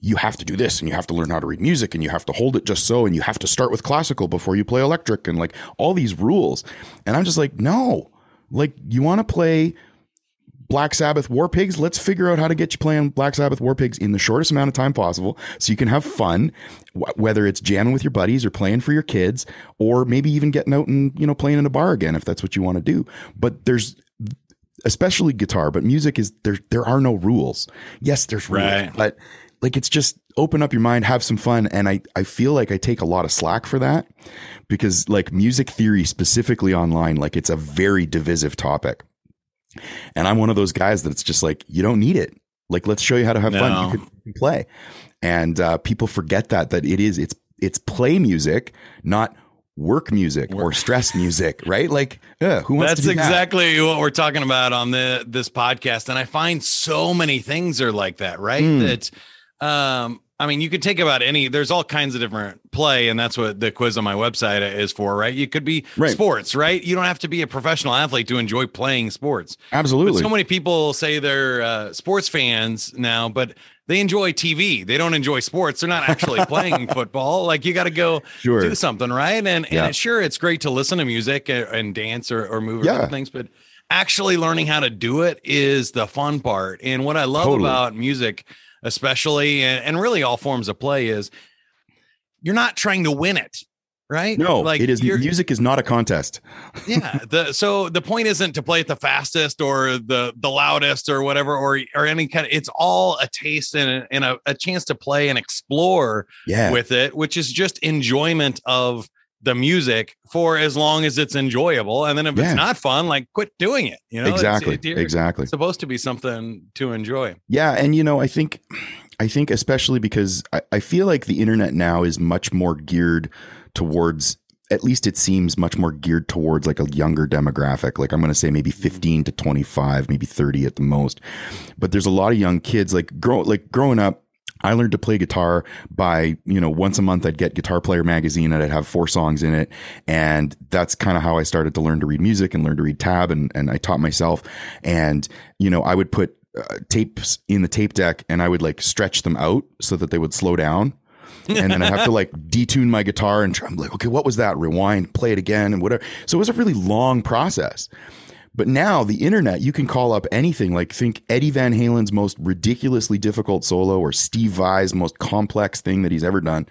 you 0.00 0.16
have 0.16 0.36
to 0.36 0.44
do 0.44 0.56
this, 0.56 0.80
and 0.80 0.88
you 0.88 0.94
have 0.94 1.06
to 1.08 1.14
learn 1.14 1.30
how 1.30 1.40
to 1.40 1.46
read 1.46 1.60
music, 1.60 1.94
and 1.94 2.04
you 2.04 2.10
have 2.10 2.24
to 2.26 2.32
hold 2.32 2.56
it 2.56 2.64
just 2.64 2.86
so, 2.86 3.06
and 3.06 3.14
you 3.14 3.22
have 3.22 3.38
to 3.40 3.46
start 3.46 3.70
with 3.70 3.82
classical 3.82 4.28
before 4.28 4.56
you 4.56 4.64
play 4.64 4.80
electric, 4.80 5.26
and 5.26 5.38
like 5.38 5.54
all 5.76 5.94
these 5.94 6.18
rules. 6.18 6.64
And 7.06 7.16
I'm 7.16 7.24
just 7.24 7.38
like, 7.38 7.58
no, 7.58 8.10
like 8.50 8.74
you 8.88 9.02
want 9.02 9.26
to 9.26 9.32
play 9.32 9.74
Black 10.68 10.94
Sabbath 10.94 11.30
War 11.30 11.48
Pigs? 11.48 11.78
Let's 11.78 11.98
figure 11.98 12.30
out 12.30 12.38
how 12.38 12.46
to 12.46 12.54
get 12.54 12.72
you 12.72 12.78
playing 12.78 13.10
Black 13.10 13.34
Sabbath 13.34 13.60
War 13.60 13.74
Pigs 13.74 13.98
in 13.98 14.12
the 14.12 14.18
shortest 14.18 14.50
amount 14.50 14.68
of 14.68 14.74
time 14.74 14.92
possible 14.92 15.38
so 15.58 15.70
you 15.70 15.76
can 15.76 15.88
have 15.88 16.04
fun, 16.04 16.52
wh- 16.92 17.16
whether 17.16 17.46
it's 17.46 17.60
jamming 17.60 17.92
with 17.92 18.04
your 18.04 18.10
buddies 18.10 18.44
or 18.44 18.50
playing 18.50 18.80
for 18.80 18.92
your 18.92 19.02
kids, 19.02 19.46
or 19.78 20.04
maybe 20.04 20.30
even 20.30 20.50
getting 20.50 20.74
out 20.74 20.86
and, 20.86 21.18
you 21.18 21.26
know, 21.26 21.34
playing 21.34 21.58
in 21.58 21.66
a 21.66 21.70
bar 21.70 21.92
again 21.92 22.14
if 22.14 22.24
that's 22.24 22.42
what 22.42 22.54
you 22.54 22.62
want 22.62 22.76
to 22.76 22.82
do. 22.82 23.06
But 23.34 23.64
there's 23.64 23.96
especially 24.84 25.32
guitar, 25.32 25.70
but 25.70 25.82
music 25.84 26.18
is 26.18 26.32
there 26.44 26.58
there 26.70 26.84
are 26.86 27.00
no 27.00 27.14
rules. 27.14 27.68
Yes, 28.00 28.26
there's 28.26 28.48
rules, 28.48 28.62
Right. 28.64 28.92
but 28.96 29.16
like 29.60 29.76
it's 29.76 29.88
just 29.88 30.18
open 30.36 30.62
up 30.62 30.72
your 30.72 30.80
mind, 30.80 31.04
have 31.04 31.22
some 31.22 31.36
fun. 31.36 31.66
And 31.68 31.88
I, 31.88 32.00
I 32.14 32.22
feel 32.22 32.52
like 32.52 32.70
I 32.70 32.76
take 32.76 33.00
a 33.00 33.04
lot 33.04 33.24
of 33.24 33.32
slack 33.32 33.66
for 33.66 33.80
that 33.80 34.06
because 34.68 35.08
like 35.08 35.32
music 35.32 35.68
theory 35.68 36.04
specifically 36.04 36.72
online, 36.72 37.16
like 37.16 37.36
it's 37.36 37.50
a 37.50 37.56
very 37.56 38.06
divisive 38.06 38.54
topic. 38.54 39.02
And 40.14 40.28
I'm 40.28 40.38
one 40.38 40.48
of 40.48 40.54
those 40.56 40.70
guys 40.72 41.02
that's 41.02 41.24
just 41.24 41.42
like, 41.42 41.64
you 41.66 41.82
don't 41.82 41.98
need 41.98 42.14
it. 42.16 42.36
Like, 42.70 42.86
let's 42.86 43.02
show 43.02 43.16
you 43.16 43.24
how 43.24 43.32
to 43.32 43.40
have 43.40 43.52
fun. 43.52 43.72
No. 43.72 43.84
You 43.86 43.90
can 43.90 44.00
you 44.00 44.22
can 44.24 44.32
play. 44.34 44.66
And 45.22 45.58
uh, 45.58 45.78
people 45.78 46.06
forget 46.06 46.50
that, 46.50 46.70
that 46.70 46.84
it 46.84 47.00
is, 47.00 47.18
it's, 47.18 47.34
it's 47.60 47.78
play 47.78 48.18
music, 48.20 48.72
not 49.02 49.34
work 49.78 50.10
music 50.10 50.54
or 50.54 50.72
stress 50.72 51.14
music, 51.14 51.62
right? 51.64 51.88
Like, 51.88 52.20
uh, 52.40 52.60
who 52.62 52.74
wants 52.74 52.90
That's 52.90 53.02
to 53.02 53.08
do 53.08 53.14
that? 53.14 53.26
exactly 53.26 53.80
what 53.80 53.98
we're 53.98 54.10
talking 54.10 54.42
about 54.42 54.72
on 54.72 54.90
the 54.90 55.24
this 55.26 55.48
podcast, 55.48 56.08
and 56.08 56.18
I 56.18 56.24
find 56.24 56.62
so 56.62 57.14
many 57.14 57.38
things 57.38 57.80
are 57.80 57.92
like 57.92 58.18
that, 58.18 58.40
right? 58.40 58.62
Mm. 58.62 59.10
That, 59.60 59.66
um, 59.66 60.20
I 60.40 60.46
mean, 60.46 60.60
you 60.60 60.70
could 60.70 60.82
take 60.82 61.00
about 61.00 61.20
any. 61.20 61.48
There's 61.48 61.70
all 61.72 61.82
kinds 61.82 62.14
of 62.14 62.20
different 62.20 62.70
play, 62.70 63.08
and 63.08 63.18
that's 63.18 63.36
what 63.36 63.58
the 63.58 63.72
quiz 63.72 63.98
on 63.98 64.04
my 64.04 64.14
website 64.14 64.62
is 64.76 64.92
for, 64.92 65.16
right? 65.16 65.34
You 65.34 65.48
could 65.48 65.64
be 65.64 65.84
Right. 65.96 66.10
sports, 66.12 66.54
right? 66.54 66.80
You 66.82 66.94
don't 66.94 67.06
have 67.06 67.18
to 67.20 67.28
be 67.28 67.42
a 67.42 67.46
professional 67.48 67.92
athlete 67.94 68.28
to 68.28 68.38
enjoy 68.38 68.66
playing 68.68 69.10
sports. 69.10 69.56
Absolutely. 69.72 70.12
But 70.12 70.18
so 70.26 70.28
many 70.28 70.44
people 70.44 70.92
say 70.92 71.18
they're 71.18 71.60
uh, 71.62 71.92
sports 71.92 72.28
fans 72.28 72.94
now, 72.96 73.28
but 73.28 73.54
they 73.88 73.98
enjoy 73.98 74.32
TV. 74.32 74.86
They 74.86 74.96
don't 74.96 75.14
enjoy 75.14 75.40
sports. 75.40 75.80
They're 75.80 75.88
not 75.88 76.08
actually 76.08 76.44
playing 76.46 76.86
football. 76.86 77.44
Like 77.44 77.64
you 77.64 77.72
got 77.74 77.84
to 77.84 77.90
go 77.90 78.22
Sure. 78.38 78.60
do 78.60 78.76
something, 78.76 79.10
right? 79.10 79.44
And 79.44 79.66
Yeah. 79.72 79.86
and 79.86 79.96
sure, 79.96 80.22
it's 80.22 80.38
great 80.38 80.60
to 80.60 80.70
listen 80.70 80.98
to 80.98 81.04
music 81.04 81.48
and, 81.48 81.64
and 81.68 81.94
dance 81.96 82.30
or, 82.30 82.46
or 82.46 82.60
move 82.60 82.82
or 82.82 82.84
Yeah. 82.84 83.08
things, 83.08 83.28
but 83.28 83.48
actually 83.90 84.36
learning 84.36 84.66
how 84.68 84.78
to 84.80 84.90
do 84.90 85.22
it 85.22 85.40
is 85.42 85.90
the 85.92 86.06
fun 86.06 86.38
part. 86.38 86.78
And 86.84 87.04
what 87.04 87.16
I 87.16 87.24
love 87.24 87.44
Totally. 87.46 87.68
about 87.68 87.96
music, 87.96 88.44
especially 88.82 89.62
and, 89.62 89.84
and 89.84 90.00
really 90.00 90.22
all 90.22 90.36
forms 90.36 90.68
of 90.68 90.78
play, 90.78 91.08
is 91.08 91.30
you're 92.42 92.54
not 92.54 92.76
trying 92.76 93.04
to 93.04 93.12
win 93.12 93.36
it. 93.36 93.58
Right? 94.10 94.38
no, 94.38 94.60
like 94.60 94.80
it 94.80 94.88
is 94.88 95.02
music 95.02 95.50
is 95.50 95.60
not 95.60 95.78
a 95.78 95.82
contest. 95.82 96.40
yeah 96.86 97.18
the 97.28 97.52
so 97.52 97.90
the 97.90 98.00
point 98.00 98.26
isn't 98.26 98.54
to 98.54 98.62
play 98.62 98.80
it 98.80 98.86
the 98.86 98.96
fastest 98.96 99.60
or 99.60 99.98
the 99.98 100.32
the 100.34 100.48
loudest 100.48 101.10
or 101.10 101.22
whatever 101.22 101.54
or 101.54 101.78
or 101.94 102.06
any 102.06 102.26
kind 102.26 102.46
of 102.46 102.52
it's 102.52 102.70
all 102.74 103.18
a 103.18 103.28
taste 103.30 103.76
and, 103.76 103.90
a, 103.90 104.06
and 104.10 104.24
a, 104.24 104.38
a 104.46 104.54
chance 104.54 104.86
to 104.86 104.94
play 104.94 105.28
and 105.28 105.36
explore 105.38 106.26
Yeah. 106.46 106.70
with 106.72 106.90
it 106.90 107.14
which 107.14 107.36
is 107.36 107.52
just 107.52 107.76
enjoyment 107.80 108.62
of 108.64 109.10
the 109.42 109.54
music 109.54 110.16
for 110.32 110.56
as 110.58 110.76
long 110.76 111.04
as 111.04 111.16
it's 111.18 111.36
enjoyable 111.36 112.04
and 112.04 112.18
then 112.18 112.26
if 112.26 112.36
Yeah. 112.36 112.44
it's 112.46 112.54
not 112.56 112.76
fun 112.76 113.06
like 113.06 113.28
quit 113.34 113.52
doing 113.58 113.86
it 113.86 113.98
you 114.10 114.22
know 114.22 114.32
exactly. 114.32 114.74
it- 114.74 114.84
you're 114.84 114.98
exactly. 114.98 115.46
supposed 115.46 115.80
to 115.80 115.86
be 115.86 115.96
something 115.98 116.62
to 116.74 116.92
enjoy 116.92 117.34
Yeah, 117.48 117.72
and 117.72 117.94
you 117.94 118.02
know, 118.04 118.20
I 118.20 118.26
think, 118.26 118.60
I 119.20 119.28
think 119.28 119.50
especially 119.50 119.98
because 120.00 120.42
I, 120.52 120.60
I 120.72 120.80
feel 120.80 121.06
like 121.06 121.26
the 121.26 121.40
internet 121.40 121.74
now 121.74 122.02
is 122.02 122.18
much 122.18 122.52
more 122.52 122.74
geared 122.74 123.30
towards. 123.74 124.38
At 124.70 124.84
least 124.84 125.06
it 125.06 125.16
seems 125.16 125.56
much 125.56 125.78
more 125.78 125.92
geared 125.92 126.28
towards 126.28 126.66
like 126.66 126.78
a 126.78 126.84
younger 126.92 127.26
demographic. 127.26 127.98
Like 127.98 128.12
I'm 128.12 128.20
going 128.20 128.30
to 128.30 128.34
say 128.38 128.50
maybe 128.50 128.70
mm-hmm. 128.70 128.82
15 128.82 129.24
to 129.24 129.32
25, 129.32 130.10
maybe 130.10 130.26
30 130.26 130.66
at 130.66 130.76
the 130.76 130.82
most. 130.82 131.20
But 131.78 131.90
there's 131.90 132.04
a 132.06 132.10
lot 132.10 132.32
of 132.32 132.38
young 132.38 132.60
kids 132.60 132.92
like 132.92 133.18
grow 133.18 133.40
like 133.40 133.70
growing 133.72 133.98
up. 133.98 134.24
I 134.62 134.72
learned 134.72 134.92
to 134.92 134.98
play 134.98 135.18
guitar 135.18 135.64
by, 135.90 136.36
you 136.44 136.60
know, 136.60 136.70
once 136.70 136.98
a 136.98 137.02
month 137.02 137.26
I'd 137.26 137.38
get 137.38 137.54
Guitar 137.54 137.80
Player 137.80 138.04
magazine 138.04 138.52
and 138.52 138.62
I'd 138.62 138.70
have 138.70 138.86
four 138.86 139.06
songs 139.06 139.42
in 139.42 139.54
it. 139.54 139.70
And 140.06 140.56
that's 140.70 140.94
kind 140.94 141.16
of 141.16 141.22
how 141.22 141.38
I 141.38 141.42
started 141.42 141.74
to 141.74 141.80
learn 141.80 142.00
to 142.00 142.06
read 142.06 142.20
music 142.20 142.54
and 142.54 142.64
learn 142.64 142.76
to 142.76 142.82
read 142.82 142.98
tab. 142.98 143.30
And, 143.30 143.52
and 143.54 143.70
I 143.70 143.78
taught 143.78 144.00
myself. 144.00 144.42
And, 144.82 145.26
you 145.58 145.70
know, 145.70 145.82
I 145.82 145.94
would 145.94 146.10
put 146.10 146.36
uh, 146.56 146.78
tapes 146.88 147.38
in 147.48 147.62
the 147.62 147.68
tape 147.68 147.94
deck 147.94 148.24
and 148.28 148.42
I 148.42 148.48
would 148.48 148.62
like 148.62 148.80
stretch 148.80 149.22
them 149.22 149.36
out 149.36 149.64
so 149.80 149.96
that 149.96 150.10
they 150.10 150.18
would 150.18 150.34
slow 150.34 150.56
down. 150.56 150.92
and 151.48 151.72
then 151.72 151.82
I 151.82 151.86
have 151.86 152.04
to 152.04 152.10
like 152.10 152.30
detune 152.48 152.88
my 152.88 153.02
guitar 153.02 153.42
and 153.42 153.54
try, 153.54 153.68
I'm 153.68 153.76
like, 153.76 153.94
okay, 153.94 154.08
what 154.08 154.24
was 154.24 154.36
that? 154.36 154.56
Rewind, 154.58 155.14
play 155.14 155.32
it 155.32 155.38
again, 155.38 155.72
and 155.72 155.80
whatever. 155.80 156.02
So 156.26 156.36
it 156.36 156.40
was 156.40 156.48
a 156.48 156.52
really 156.54 156.74
long 156.74 157.22
process. 157.22 157.88
But 158.54 158.68
now 158.68 159.04
the 159.04 159.24
internet, 159.24 159.60
you 159.60 159.72
can 159.72 159.86
call 159.86 160.12
up 160.12 160.26
anything. 160.32 160.74
Like 160.74 160.92
think 160.92 161.22
Eddie 161.28 161.50
Van 161.50 161.72
Halen's 161.72 162.12
most 162.12 162.36
ridiculously 162.40 163.18
difficult 163.18 163.64
solo 163.64 163.98
or 163.98 164.12
Steve 164.12 164.52
Vai's 164.52 164.94
most 164.94 165.18
complex 165.18 165.80
thing 165.80 166.02
that 166.02 166.12
he's 166.12 166.24
ever 166.24 166.40
done. 166.40 166.66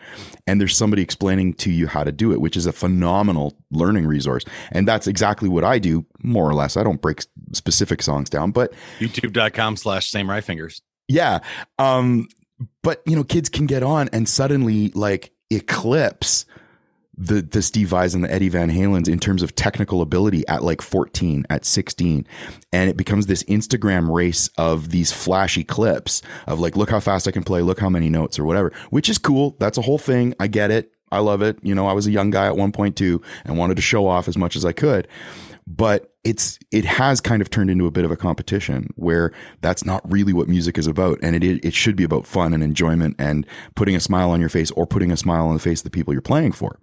And 0.46 0.60
there's 0.60 0.76
somebody 0.76 1.02
explaining 1.02 1.54
to 1.56 1.72
you 1.72 1.88
how 1.88 2.04
to 2.04 2.12
do 2.12 2.32
it, 2.32 2.42
which 2.42 2.58
is 2.58 2.66
a 2.66 2.74
phenomenal 2.74 3.58
learning 3.72 4.08
resource. 4.08 4.44
And 4.72 4.88
that's 4.88 5.08
exactly 5.08 5.50
what 5.50 5.64
I 5.64 5.80
do, 5.80 6.06
more 6.24 6.50
or 6.50 6.54
less. 6.54 6.78
I 6.78 6.84
don't 6.84 7.02
break 7.02 7.24
specific 7.54 8.02
songs 8.02 8.30
down, 8.30 8.52
but 8.52 8.74
YouTube.com 9.00 9.78
slash 9.78 10.10
samurai 10.10 10.42
fingers. 10.42 10.82
yeah. 11.08 11.40
Um, 11.80 12.28
but 12.84 13.02
you 13.06 13.16
know, 13.16 13.24
kids 13.24 13.50
can 13.50 13.66
get 13.66 13.84
on 13.84 14.10
and 14.12 14.28
suddenly 14.28 14.90
like 14.90 15.32
eclipse 15.50 16.46
the 17.18 17.42
the 17.42 17.62
Steve 17.62 17.90
Vais 17.90 18.14
and 18.14 18.24
the 18.24 18.32
Eddie 18.32 18.50
Van 18.50 18.70
Halens 18.70 19.10
in 19.10 19.20
terms 19.20 19.42
of 19.42 19.56
technical 19.56 20.02
ability 20.02 20.48
at 20.48 20.64
like 20.64 20.82
14, 20.82 21.46
at 21.50 21.66
16. 21.66 22.28
And 22.72 22.90
it 22.90 22.98
becomes 22.98 23.26
this 23.26 23.44
Instagram 23.44 24.14
race 24.14 24.50
of 24.58 24.90
these 24.90 25.12
flashy 25.12 25.64
clips 25.64 26.22
of 26.46 26.60
like, 26.60 26.76
look 26.76 26.92
how 26.92 27.00
fast 27.00 27.28
I 27.28 27.32
can 27.32 27.44
play, 27.44 27.62
look 27.62 27.80
how 27.80 27.90
many 27.90 28.10
notes 28.10 28.38
or 28.38 28.46
whatever, 28.46 28.72
which 28.92 29.10
is 29.10 29.18
cool. 29.18 29.56
That's 29.60 29.78
a 29.78 29.82
whole 29.82 29.98
thing. 29.98 30.34
I 30.40 30.48
get 30.48 30.72
it. 30.72 30.92
I 31.12 31.20
love 31.20 31.42
it. 31.42 31.58
You 31.64 31.74
know, 31.74 31.88
I 31.88 31.94
was 31.94 32.06
a 32.06 32.12
young 32.12 32.30
guy 32.30 32.48
at 32.48 32.54
1.2 32.54 33.24
and 33.46 33.58
wanted 33.58 33.76
to 33.76 33.82
show 33.82 34.08
off 34.08 34.28
as 34.28 34.38
much 34.38 34.56
as 34.56 34.66
I 34.66 34.74
could. 34.74 35.08
But 35.66 36.14
it's 36.24 36.60
it 36.72 36.86
has 36.86 37.20
kind 37.20 37.42
of 37.42 37.50
turned 37.50 37.70
into 37.70 37.88
a 37.88 37.92
bit 37.92 38.06
of 38.06 38.12
a 38.12 38.16
competition 38.16 38.94
where 38.96 39.34
that's 39.62 39.84
not 39.84 40.10
really 40.10 40.32
what 40.34 40.48
music 40.48 40.78
is 40.78 40.88
about, 40.88 41.20
and 41.22 41.36
it 41.36 41.44
it 41.44 41.74
should 41.74 41.98
be 41.98 42.06
about 42.06 42.26
fun 42.26 42.54
and 42.54 42.64
enjoyment 42.64 43.16
and 43.20 43.46
putting 43.76 43.96
a 43.96 44.00
smile 44.00 44.32
on 44.32 44.40
your 44.40 44.50
face 44.50 44.72
or 44.72 44.86
putting 44.86 45.12
a 45.12 45.18
smile 45.18 45.48
on 45.48 45.54
the 45.54 45.60
face 45.60 45.82
of 45.82 45.84
the 45.84 45.90
people 45.90 46.14
you're 46.14 46.22
playing 46.22 46.54
for. 46.54 46.80